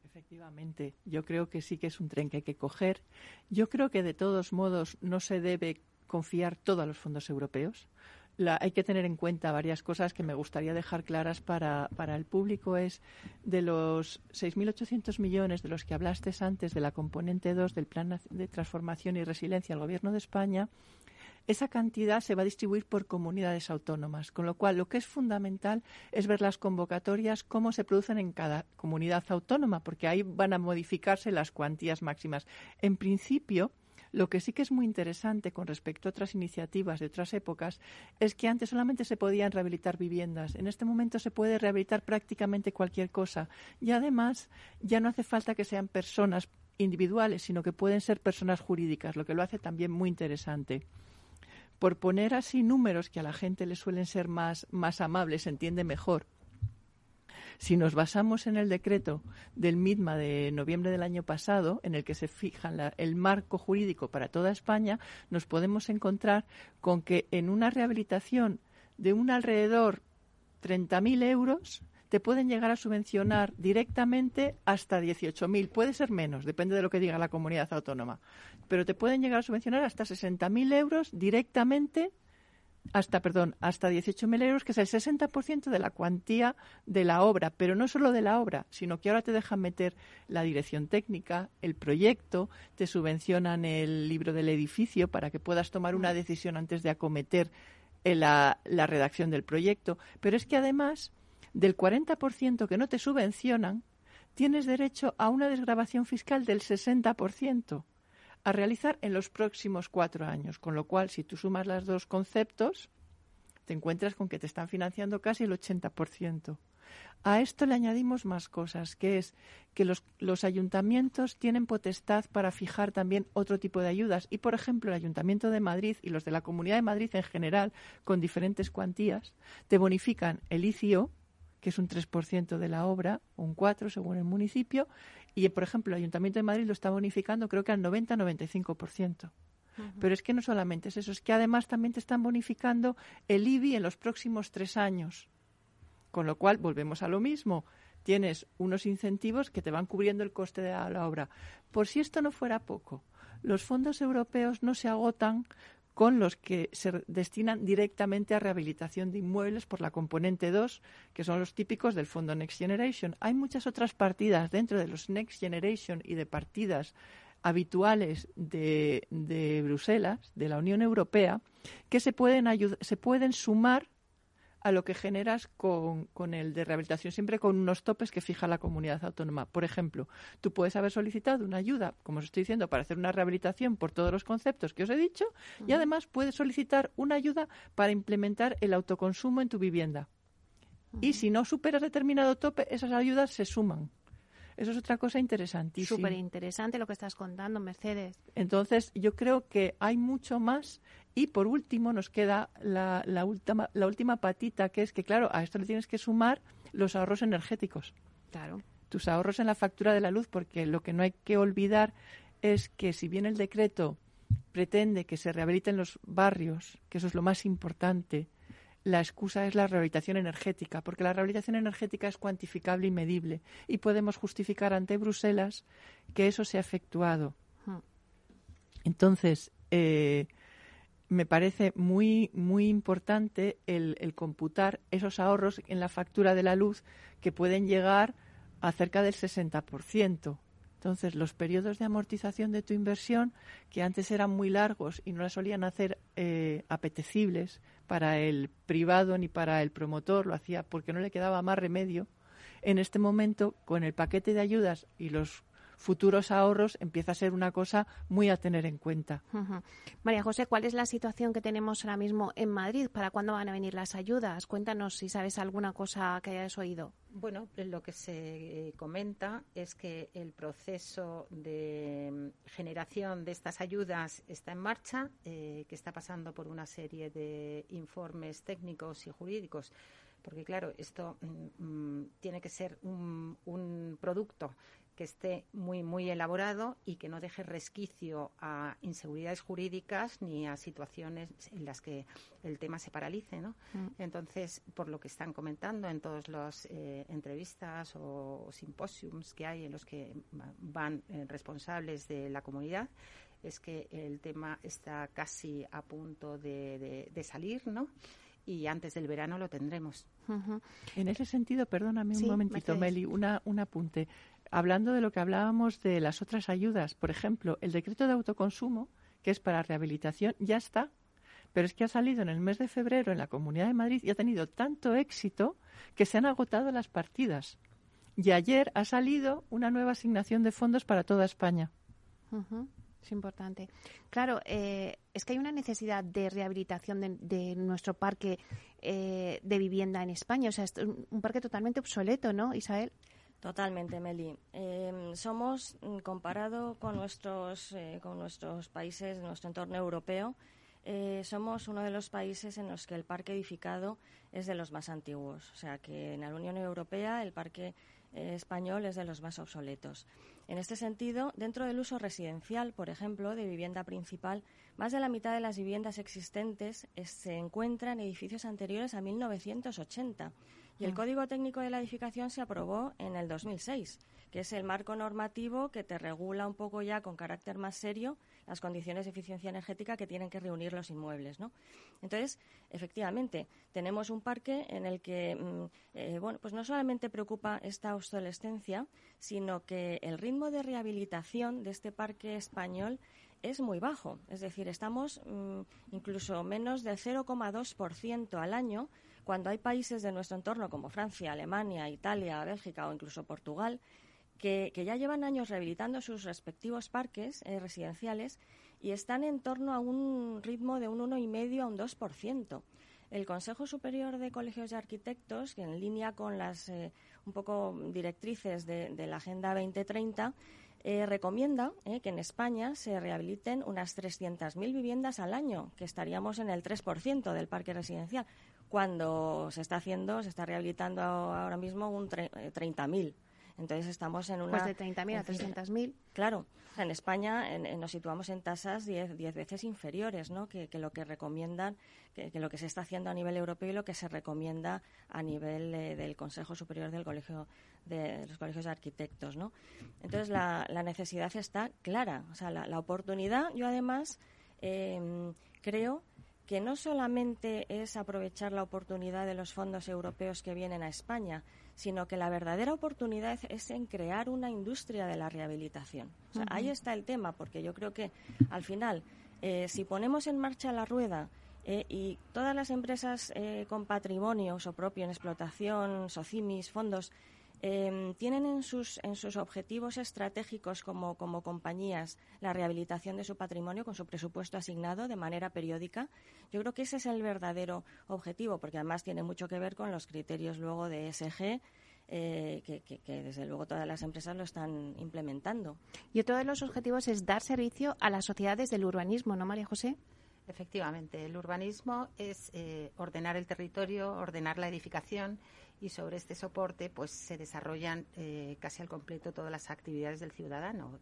[0.05, 3.03] Efectivamente, yo creo que sí que es un tren que hay que coger.
[3.49, 7.89] Yo creo que de todos modos no se debe confiar todo a los fondos europeos
[8.61, 12.27] hay que tener en cuenta varias cosas que me gustaría dejar claras para, para el
[12.27, 12.77] público.
[12.77, 13.01] Es
[13.45, 18.21] de los 6.800 millones de los que hablaste antes de la componente 2 del Plan
[18.29, 20.69] de Transformación y Resiliencia del Gobierno de España,
[21.47, 25.07] esa cantidad se va a distribuir por comunidades autónomas, con lo cual lo que es
[25.07, 30.53] fundamental es ver las convocatorias, cómo se producen en cada comunidad autónoma, porque ahí van
[30.53, 32.49] a modificarse las cuantías máximas.
[32.81, 33.71] En principio,
[34.13, 37.81] lo que sí que es muy interesante con respecto a otras iniciativas de otras épocas
[38.21, 40.55] es que antes solamente se podían rehabilitar viviendas.
[40.55, 43.49] En este momento se puede rehabilitar prácticamente cualquier cosa.
[43.81, 44.49] Y además
[44.81, 46.49] ya no hace falta que sean personas
[46.79, 50.87] individuales, sino que pueden ser personas jurídicas, lo que lo hace también muy interesante.
[51.79, 55.51] Por poner así números que a la gente le suelen ser más, más amables, se
[55.51, 56.27] entiende mejor.
[57.59, 59.23] Si nos basamos en el decreto
[59.55, 64.09] del MIDMA de noviembre del año pasado, en el que se fija el marco jurídico
[64.09, 64.99] para toda España,
[65.31, 66.45] nos podemos encontrar
[66.81, 68.61] con que en una rehabilitación
[68.99, 70.03] de un alrededor
[70.63, 75.69] 30.000 euros, te pueden llegar a subvencionar directamente hasta 18.000.
[75.69, 78.21] Puede ser menos, depende de lo que diga la comunidad autónoma.
[78.69, 82.13] Pero te pueden llegar a subvencionar hasta 60.000 euros directamente
[82.93, 86.57] hasta, perdón, hasta 18.000 euros, que es el 60% de la cuantía
[86.87, 89.95] de la obra, pero no solo de la obra, sino que ahora te dejan meter
[90.29, 95.95] la dirección técnica, el proyecto, te subvencionan el libro del edificio para que puedas tomar
[95.95, 97.51] una decisión antes de acometer
[98.05, 99.99] eh, la, la redacción del proyecto.
[100.21, 101.13] Pero es que además
[101.53, 103.83] del 40% que no te subvencionan,
[104.35, 107.85] tienes derecho a una desgrabación fiscal del 60%
[108.47, 110.61] a realizar en los próximos cuatro años.
[110.61, 112.89] Con lo cual, si tú sumas los dos conceptos,
[113.65, 116.57] te encuentras con que te están financiando casi el 80%.
[117.25, 119.35] A esto le añadimos más cosas, que es
[119.75, 124.29] que los, los, ayuntamientos tienen potestad para fijar también otro tipo de ayudas.
[124.31, 127.25] Y, por ejemplo, el Ayuntamiento de Madrid y los de la Comunidad de Madrid en
[127.25, 127.73] general,
[128.05, 129.35] con diferentes cuantías,
[129.67, 131.11] te bonifican el ICIO,
[131.67, 134.87] que es un 3% de la obra, un 4% según el municipio,
[135.35, 139.33] y, por ejemplo, el Ayuntamiento de Madrid lo está bonificando creo que al 90-95%.
[139.99, 142.97] Pero es que no solamente es eso, es que además también te están bonificando
[143.27, 145.29] el IBI en los próximos tres años.
[146.13, 147.65] Con lo cual, volvemos a lo mismo.
[148.05, 151.31] Tienes unos incentivos que te van cubriendo el coste de la obra.
[151.73, 153.03] Por si esto no fuera poco,
[153.43, 155.47] los fondos europeos no se agotan
[155.97, 160.83] con los que se destinan directamente a rehabilitación de inmuebles por la componente 2,
[161.15, 163.17] que son los típicos del Fondo Next Generation.
[163.19, 166.95] Hay muchas otras partidas dentro de los Next Generation y de partidas
[167.43, 171.41] habituales de, de Bruselas, de la Unión Europea,
[171.89, 172.47] que se pueden,
[172.83, 173.89] se pueden sumar
[174.67, 178.49] a lo que generas con, con, el de rehabilitación, siempre con unos topes que fija
[178.49, 179.47] la comunidad autónoma.
[179.47, 180.09] Por ejemplo,
[180.41, 183.93] tú puedes haber solicitado una ayuda, como os estoy diciendo, para hacer una rehabilitación por
[183.93, 185.25] todos los conceptos que os he dicho,
[185.69, 190.09] y además puedes solicitar una ayuda para implementar el autoconsumo en tu vivienda.
[191.01, 193.91] Y si no superas determinado tope, esas ayudas se suman.
[194.57, 195.97] Eso es otra cosa interesantísima.
[195.97, 198.19] Súper interesante lo que estás contando, Mercedes.
[198.35, 200.81] Entonces, yo creo que hay mucho más.
[201.15, 205.29] Y por último, nos queda la, la, última, la última patita, que es que, claro,
[205.33, 206.41] a esto le tienes que sumar
[206.73, 207.95] los ahorros energéticos.
[208.31, 208.63] Claro.
[208.89, 211.95] Tus ahorros en la factura de la luz, porque lo que no hay que olvidar
[212.43, 213.99] es que si bien el decreto
[214.53, 218.29] pretende que se rehabiliten los barrios, que eso es lo más importante,
[218.87, 223.79] la excusa es la rehabilitación energética, porque la rehabilitación energética es cuantificable y medible y
[223.79, 225.65] podemos justificar ante Bruselas
[226.15, 227.35] que eso se ha efectuado.
[227.67, 227.79] Hmm.
[228.85, 230.29] Entonces, eh,
[231.09, 236.55] me parece muy, muy importante el, el, computar esos ahorros en la factura de la
[236.55, 236.85] luz
[237.21, 238.15] que pueden llegar
[238.61, 240.39] a cerca del 60%.
[240.77, 243.33] Entonces, los periodos de amortización de tu inversión,
[243.71, 249.17] que antes eran muy largos y no la solían hacer eh, apetecibles para el privado
[249.19, 252.07] ni para el promotor, lo hacía porque no le quedaba más remedio,
[252.63, 255.45] en este momento, con el paquete de ayudas y los
[255.77, 259.23] futuros ahorros empieza a ser una cosa muy a tener en cuenta.
[260.03, 262.89] María José, ¿cuál es la situación que tenemos ahora mismo en Madrid?
[262.91, 264.47] ¿Para cuándo van a venir las ayudas?
[264.47, 266.93] Cuéntanos si sabes alguna cosa que hayas oído.
[267.19, 274.23] Bueno, lo que se comenta es que el proceso de mm, generación de estas ayudas
[274.29, 279.73] está en marcha, eh, que está pasando por una serie de informes técnicos y jurídicos
[280.27, 284.51] porque claro, esto mm, mm, tiene que ser un, producto
[284.97, 290.57] que esté muy, muy elaborado y que no deje resquicio a inseguridades jurídicas ni a
[290.57, 292.07] situaciones en las que
[292.43, 293.51] el tema se paralice, ¿no?
[293.75, 293.89] Mm.
[293.99, 299.67] Entonces, por lo que están comentando en todas las eh, entrevistas o, simposiums que hay
[299.67, 300.15] en los que
[300.59, 302.89] van eh, responsables de la comunidad,
[303.43, 307.89] es que el tema está casi a punto de, salir, ¿no?
[308.47, 310.07] y antes del verano lo tendremos.
[310.95, 314.09] En ese sentido, perdóname un momentito, Meli, una, un apunte
[314.51, 318.89] hablando de lo que hablábamos de las otras ayudas, por ejemplo, el decreto de autoconsumo,
[319.23, 320.91] que es para rehabilitación, ya está,
[321.53, 324.01] pero es que ha salido en el mes de febrero en la Comunidad de Madrid
[324.03, 325.57] y ha tenido tanto éxito
[325.95, 327.59] que se han agotado las partidas.
[328.17, 331.71] Y ayer ha salido una nueva asignación de fondos para toda España.
[333.03, 333.69] Es importante.
[334.11, 338.39] Claro, eh, es que hay una necesidad de rehabilitación de, nuestro parque
[338.83, 340.49] eh, de vivienda en España.
[340.49, 342.93] O sea, es un parque totalmente obsoleto, ¿no, Isabel?
[343.47, 344.37] Totalmente, Meli.
[344.53, 350.35] Em, somos, mm, comparado con nuestros, eh, con nuestros países nuestro entorno europeo,
[350.85, 353.99] eh, somos uno de los países en los que el parque edificado
[354.33, 355.53] es de los más antiguos.
[355.53, 357.73] O sea que en la Unión Europea el parque
[358.15, 360.09] eh, español es de los más obsoletos.
[360.49, 364.43] En este sentido, dentro del uso residencial, por ejemplo, de vivienda principal,
[364.77, 370.33] más de la mitad de las viviendas existentes se encuentran en edificios anteriores a 1980
[370.79, 370.95] y el mm.
[370.95, 373.99] Código Técnico de la Edificación se aprobó en el 2006,
[374.31, 378.19] que es el marco normativo que te regula un poco ya con carácter más serio
[378.47, 381.51] las condiciones de eficiencia energética que tienen que reunir los inmuebles, ¿no?
[382.03, 382.39] Entonces,
[382.71, 385.65] efectivamente, tenemos un parque en el que, mm,
[385.95, 388.87] eh, bueno, pues no solamente preocupa esta obsolescencia,
[389.19, 393.01] sino que el ritmo de rehabilitación de este parque español
[393.43, 394.19] es muy bajo.
[394.29, 395.61] Es decir, estamos mm,
[395.93, 398.89] incluso menos del 0,2% al año
[399.27, 403.81] cuando hay países de nuestro entorno como Francia, Alemania, Italia, Bélgica o incluso Portugal
[404.39, 408.39] que, ya llevan años rehabilitando sus respectivos parques eh, residenciales
[408.81, 412.63] y están en torno a un ritmo de un 1,5 a un 2%.
[413.11, 416.93] El Consejo Superior de Colegios de Arquitectos, que en línea con las eh,
[417.25, 420.35] un poco directrices de, la Agenda 2030,
[420.85, 426.49] eh, recomienda que en España se rehabiliten unas 300.000 viviendas al año, que estaríamos en
[426.49, 428.25] el 3% del parque residencial
[428.69, 433.09] cuando se está haciendo, se está rehabilitando ahora mismo un 30.000.
[433.09, 433.15] Eh,
[433.59, 434.51] Entonces estamos en una...
[434.51, 435.93] Pues de 30.000 a 300.000.
[436.13, 436.47] Claro,
[436.77, 440.49] en España nos situamos en tasas 10 veces inferiores ¿no?
[440.49, 441.77] que, lo que recomiendan,
[442.15, 445.23] que, lo que se está haciendo a nivel europeo y lo que se recomienda a
[445.23, 447.47] nivel eh, del Consejo Superior del Colegio
[447.87, 449.37] de los Colegios de Arquitectos.
[449.37, 449.53] ¿no?
[450.03, 452.25] Entonces la, necesidad está clara.
[452.31, 454.19] O sea, la, oportunidad, yo además
[454.61, 456.03] em, creo
[456.47, 461.43] que no solamente es aprovechar la oportunidad de los fondos europeos que vienen a España,
[461.75, 466.11] sino que la verdadera oportunidad es en crear una industria de la rehabilitación.
[466.49, 468.13] Ahí está el tema, porque yo creo que
[468.51, 469.03] al final,
[469.43, 471.29] eh, si ponemos en marcha la rueda
[471.65, 477.13] eh, y todas las empresas eh, con patrimonio o propio en explotación, SOCIMIS, fondos,
[477.63, 483.37] Em, tienen en sus, en sus objetivos estratégicos como, como compañías la rehabilitación de su
[483.37, 486.09] patrimonio con su presupuesto asignado de manera periódica.
[486.53, 489.91] Yo creo que ese es el verdadero objetivo, porque además tiene mucho que ver con
[489.91, 491.61] los criterios luego de ESG.
[492.09, 495.77] Eh, que, que, desde luego todas las empresas lo están implementando.
[496.13, 499.65] Y otro de los objetivos es dar servicio a las sociedades del urbanismo, ¿no, María
[499.65, 499.97] José?
[500.49, 505.41] Efectivamente, el urbanismo es eh, ordenar el territorio, ordenar la edificación
[505.81, 510.33] y sobre este soporte pues se desarrollan eh, casi al completo todas las actividades del
[510.33, 510.99] ciudadano.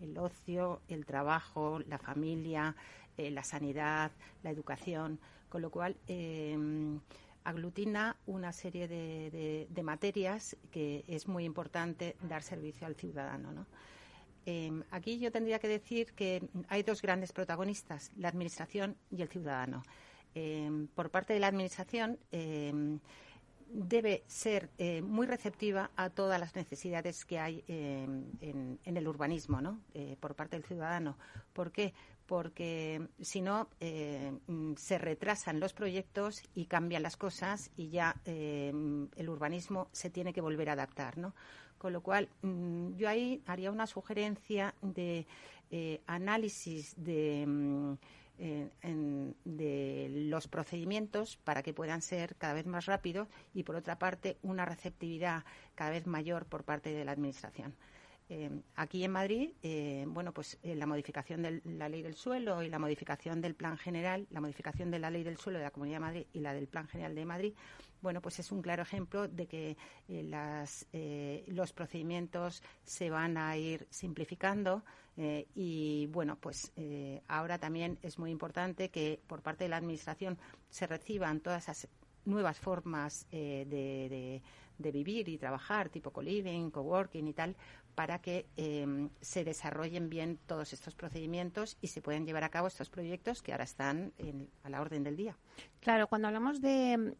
[0.00, 2.74] el ocio, el trabajo, la familia,
[3.16, 4.10] eh, la sanidad,
[4.42, 6.98] la educación, con lo cual em,
[7.44, 13.66] aglutina una serie de, materias que es muy importante dar servicio al ciudadano.
[14.44, 19.28] Em, aquí yo tendría que decir que hay dos grandes protagonistas, la Administración y el
[19.28, 19.82] ciudadano.
[20.34, 22.18] Em, por parte de la Administración,
[23.72, 29.80] debe ser eh, muy receptiva a todas las necesidades que hay en, el urbanismo ¿no?
[29.94, 31.16] Eh, por parte del ciudadano.
[31.52, 31.94] ¿Por qué?
[32.26, 38.14] Porque si no, eh, mm, se retrasan los proyectos y cambian las cosas y ya
[38.24, 41.18] el urbanismo se tiene que volver a adaptar.
[41.18, 41.34] ¿no?
[41.78, 45.26] Con lo cual, mm, yo ahí haría una sugerencia de
[46.06, 47.96] análisis de
[48.38, 53.98] mm, de los procedimientos para que puedan ser cada vez más rápidos y, por otra
[53.98, 57.74] parte, una receptividad cada vez mayor por parte de la Administración.
[58.34, 62.62] Eh, aquí en Madrid, eh, bueno, pues eh, la modificación de la ley del suelo
[62.62, 65.70] y la modificación del plan general, la modificación de la ley del suelo de la
[65.70, 67.54] Comunidad de Madrid y la del plan general de Madrid,
[68.02, 69.76] bueno, pues es un claro ejemplo de que
[71.46, 74.84] los procedimientos se van a ir simplificando
[75.16, 76.72] y, bueno, pues
[77.28, 80.38] ahora también es muy importante que por parte de la Administración
[80.68, 81.88] se reciban todas esas
[82.24, 84.40] nuevas formas de,
[84.78, 87.56] de, vivir y trabajar, tipo co-living, co-working y tal,
[87.94, 92.66] para que em, se desarrollen bien todos estos procedimientos y se puedan llevar a cabo
[92.66, 94.12] estos proyectos que ahora están
[94.62, 95.36] a la orden del día.
[95.80, 97.14] Claro, cuando hablamos de,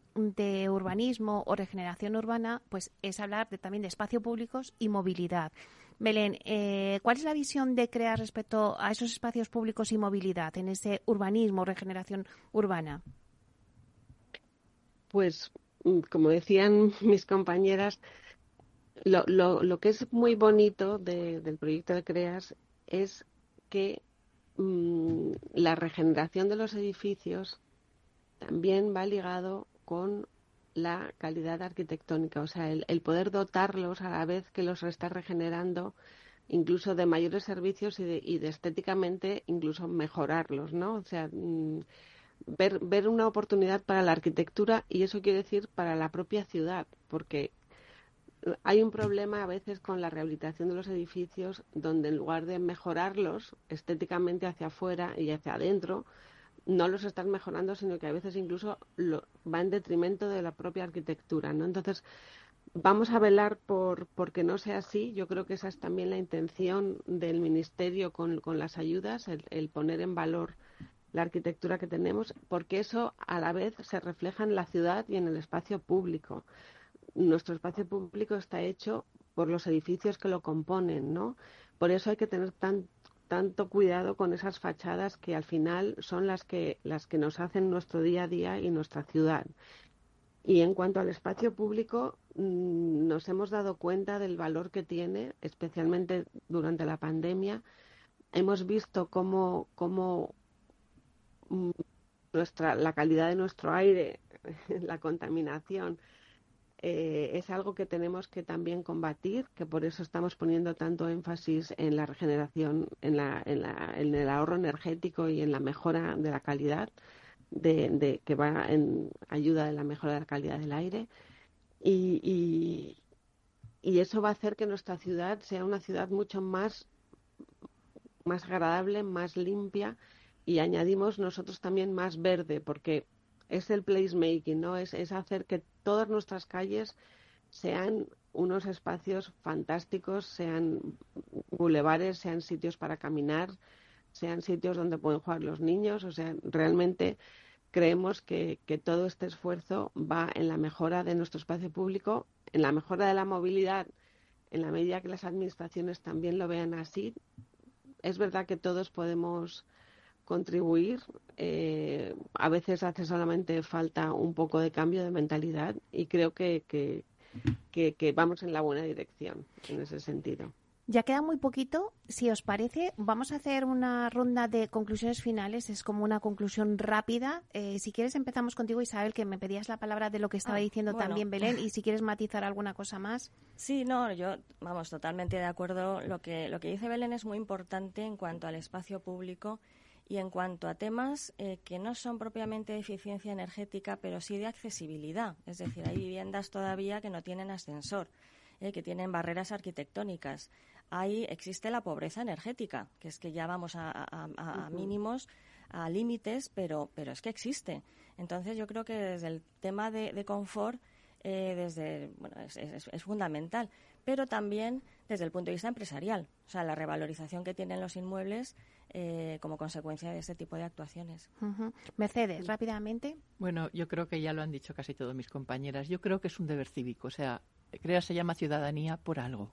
[0.69, 5.51] urbanismo o regeneración urbana, pues es hablar también de espacios públicos y movilidad.
[5.99, 10.57] Belén, eh, ¿cuál es la visión de crear respecto a esos espacios públicos y movilidad
[10.57, 13.01] en ese urbanismo o regeneración urbana?
[15.09, 15.51] Pues,
[15.83, 17.99] mm, como decían mis compañeras,
[19.03, 22.55] lo, lo, lo que es muy bonito del proyecto de CREAS
[22.87, 23.25] es
[23.69, 24.01] que
[24.57, 27.59] mm, la regeneración de los edificios
[28.39, 30.27] también va ligado con
[30.73, 35.93] la calidad arquitectónica, o sea, el, poder dotarlos a la vez que los está regenerando,
[36.47, 40.95] incluso de mayores servicios y de, y de estéticamente incluso mejorarlos, ¿no?
[40.95, 41.81] O sea, mm,
[42.47, 46.87] ver, ver una oportunidad para la arquitectura y eso quiere decir para la propia ciudad,
[47.07, 47.51] porque
[48.63, 52.59] hay un problema a veces con la rehabilitación de los edificios donde en lugar de
[52.59, 56.05] mejorarlos estéticamente hacia afuera y hacia adentro,
[56.65, 60.51] no los están mejorando, sino que a veces incluso lo, va en detrimento de la
[60.53, 61.65] propia arquitectura, ¿no?
[61.65, 62.03] Entonces,
[62.73, 65.13] vamos a velar por, que no sea así.
[65.13, 69.99] Yo creo que esa es también la intención del Ministerio con, las ayudas, el poner
[70.01, 70.55] en valor
[71.11, 75.17] la arquitectura que tenemos, porque eso a la vez se refleja en la ciudad y
[75.17, 76.43] en el espacio público
[77.15, 79.05] nuestro espacio público está hecho
[79.35, 81.37] por los edificios que lo componen, ¿no?
[81.77, 82.87] Por eso hay que tener tan,
[83.27, 87.69] tanto cuidado con esas fachadas que al final son las que, las que nos hacen
[87.69, 89.45] nuestro día a día y nuestra ciudad.
[90.43, 95.33] Y en cuanto al espacio público, mm, nos hemos dado cuenta del valor que tiene,
[95.41, 97.63] especialmente durante la pandemia.
[98.33, 100.35] Hemos visto cómo, cómo
[101.49, 101.71] mm,
[102.33, 104.19] nuestra, la calidad de nuestro aire,
[104.81, 105.97] la contaminación,
[106.85, 111.73] eh, es algo que tenemos que también combatir, que por eso estamos poniendo tanto énfasis
[111.77, 116.89] en la regeneración, en, la, el ahorro energético y en la mejora de la calidad,
[117.51, 121.07] de, que va en ayuda de la mejora de la calidad del aire.
[121.79, 122.97] Y, y,
[123.81, 126.89] y eso va a hacer que nuestra ciudad sea una ciudad mucho más,
[128.25, 129.95] más agradable, más limpia
[130.45, 133.07] y añadimos nosotros también más verde, porque
[133.47, 134.75] es el placemaking, ¿no?
[134.75, 136.95] Es, es hacer que todas nuestras calles
[137.49, 140.97] sean unos espacios fantásticos, sean
[141.51, 143.51] bulevares, sean sitios para caminar,
[144.11, 146.03] sean sitios donde pueden jugar los niños.
[146.03, 147.17] O sea, realmente
[147.69, 152.63] creemos que, que, todo este esfuerzo va en la mejora de nuestro espacio público, en
[152.63, 153.87] la mejora de la movilidad,
[154.49, 157.13] en la medida que las administraciones también lo vean así.
[158.01, 159.65] Es verdad que todos podemos
[160.25, 161.01] contribuir.
[161.37, 166.63] Eh, a veces hace solamente falta un poco de cambio de mentalidad y creo que,
[166.67, 167.03] que,
[167.71, 170.51] que, vamos en la buena dirección en ese sentido.
[170.85, 171.93] Ya queda muy poquito.
[172.09, 175.69] Si os parece, vamos a hacer una ronda de conclusiones finales.
[175.69, 177.41] Es como una conclusión rápida.
[177.53, 180.57] Eh, si quieres, empezamos contigo, Isabel, que me pedías la palabra de lo que estaba
[180.57, 181.57] ah, diciendo también Belén.
[181.57, 183.31] Y si quieres matizar alguna cosa más.
[183.55, 186.01] Sí, no, yo, vamos, totalmente de acuerdo.
[186.01, 189.61] Lo que, lo que dice Belén es muy importante en cuanto al espacio público
[190.13, 194.37] y en cuanto a temas eh, que no son propiamente de eficiencia energética, pero sí
[194.37, 195.35] de accesibilidad.
[195.47, 198.07] Es decir, hay viviendas todavía que no tienen ascensor,
[198.61, 200.51] eh, que tienen barreras arquitectónicas.
[200.91, 205.27] hay, existe la pobreza energética, que es que ya vamos a, mínimos,
[205.69, 207.81] a límites, pero, pero es que existe.
[208.19, 210.79] Entonces yo creo que desde el tema de, confort,
[211.23, 213.67] eh, desde, bueno, es, fundamental,
[214.05, 217.95] pero también desde el punto de vista empresarial, o sea, la revalorización que tienen los
[217.95, 218.55] inmuebles
[218.89, 221.29] eh, como consecuencia de este tipo de actuaciones.
[221.97, 223.17] Mercedes, rápidamente.
[223.39, 225.87] Bueno, yo creo que ya lo han dicho casi todas mis compañeras.
[225.87, 227.41] Yo creo que es un deber cívico, o sea,
[227.81, 229.51] CREA se llama ciudadanía por algo.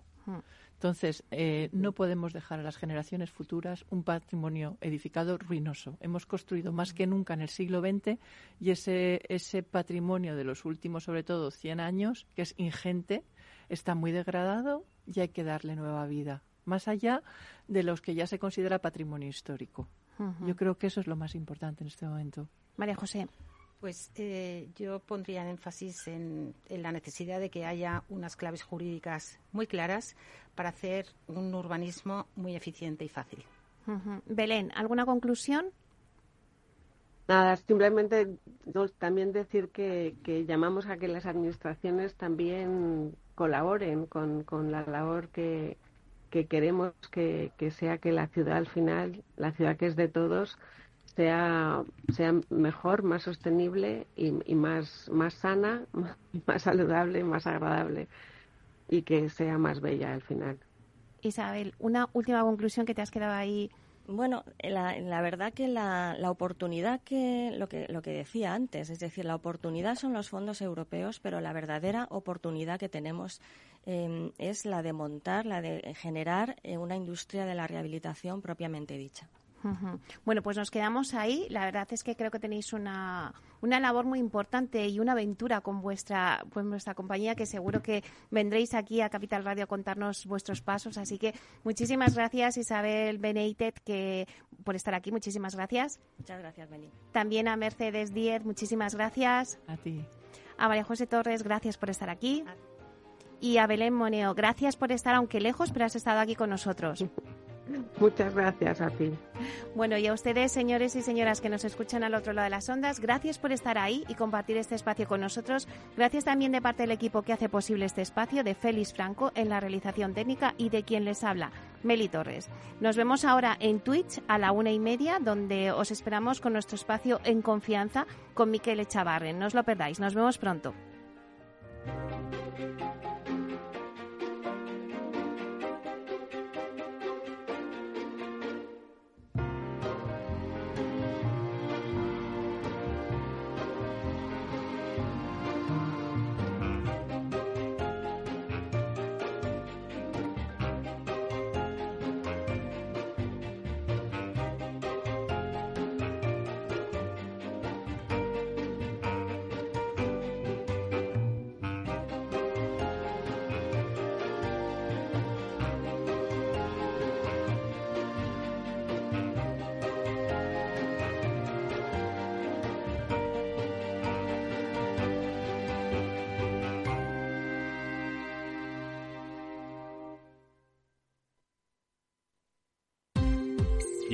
[0.75, 5.97] Entonces, eh, no podemos dejar a las generaciones futuras un patrimonio edificado ruinoso.
[6.01, 8.19] Hemos construido más que nunca en el siglo XX
[8.61, 13.25] y ese, ese patrimonio de los últimos, sobre todo, 100 años, que es ingente,
[13.71, 17.23] está muy degradado y hay que darle nueva vida, más allá
[17.69, 19.89] de los que ya se considera patrimonio histórico.
[20.45, 22.47] Yo creo que eso es lo más importante en este momento.
[22.77, 23.27] María José.
[23.81, 29.67] Pues eh, yo pondría énfasis en, la necesidad de que haya unas claves jurídicas muy
[29.67, 30.17] claras
[30.55, 33.43] para hacer un urbanismo muy eficiente y fácil.
[34.27, 35.73] Belén, ¿alguna conclusión?
[37.27, 38.37] Nada, simplemente
[38.99, 40.17] también decir que,
[40.47, 45.79] llamamos a que las administraciones también colaboren con, la labor que,
[46.31, 50.59] queremos que, que, sea que la ciudad al final, la ciudad que es de todos,
[51.07, 51.83] sea,
[52.13, 55.87] sea mejor, más sostenible y, más, más sana,
[56.47, 58.09] más saludable, más agradable
[58.91, 60.59] y que sea más bella al final.
[61.23, 63.71] Isabel, una última conclusión que te has quedado ahí.
[64.07, 68.99] Bueno, la, verdad que la, la, oportunidad que lo, que lo que decía antes, es
[68.99, 73.41] decir, la oportunidad son los fondos europeos, pero la verdadera oportunidad que tenemos
[73.87, 78.99] em, es la de montar, la de generar eh, una industria de la rehabilitación propiamente
[78.99, 79.29] dicha.
[80.25, 81.47] Bueno, pues nos quedamos ahí.
[81.51, 85.61] La verdad es que creo que tenéis una, una labor muy importante y una aventura
[85.61, 90.27] con vuestra, pues, vuestra compañía que seguro que vendréis aquí a Capital Radio a contarnos
[90.27, 90.99] vuestros pasos.
[90.99, 91.35] Así que
[91.65, 94.27] muchísimas gracias Isabel Beneitet que,
[94.65, 95.13] por estar aquí.
[95.13, 96.01] Muchísimas gracias.
[96.19, 96.91] Muchas gracias, Beni.
[97.13, 99.59] También a Mercedes Díez, muchísimas gracias.
[99.67, 100.05] A ti.
[100.59, 102.45] A María José Torres, gracias por estar aquí.
[103.41, 107.05] Y a Belén Moneo, gracias por estar, aunque lejos, pero has estado aquí con nosotros.
[107.99, 108.91] Muchas gracias a.
[109.75, 112.69] Bueno, y a ustedes, señores y señoras que nos escuchan al otro lado de las
[112.69, 115.69] ondas, gracias por estar ahí y compartir este espacio con nosotros.
[115.97, 119.49] Gracias también de parte del equipo que hace posible este espacio, de Félix Franco en
[119.49, 121.53] la realización técnica y de quien les habla,
[121.83, 122.49] Meli Torres.
[122.81, 126.77] Nos vemos ahora en Twitch a la una y media, donde os esperamos con nuestro
[126.77, 129.39] espacio en confianza con Miquel Echavarren.
[129.39, 130.01] No os lo perdáis.
[130.01, 130.75] Nos vemos pronto.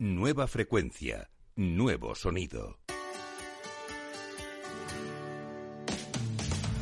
[0.00, 2.78] Nueva frecuencia, nuevo sonido.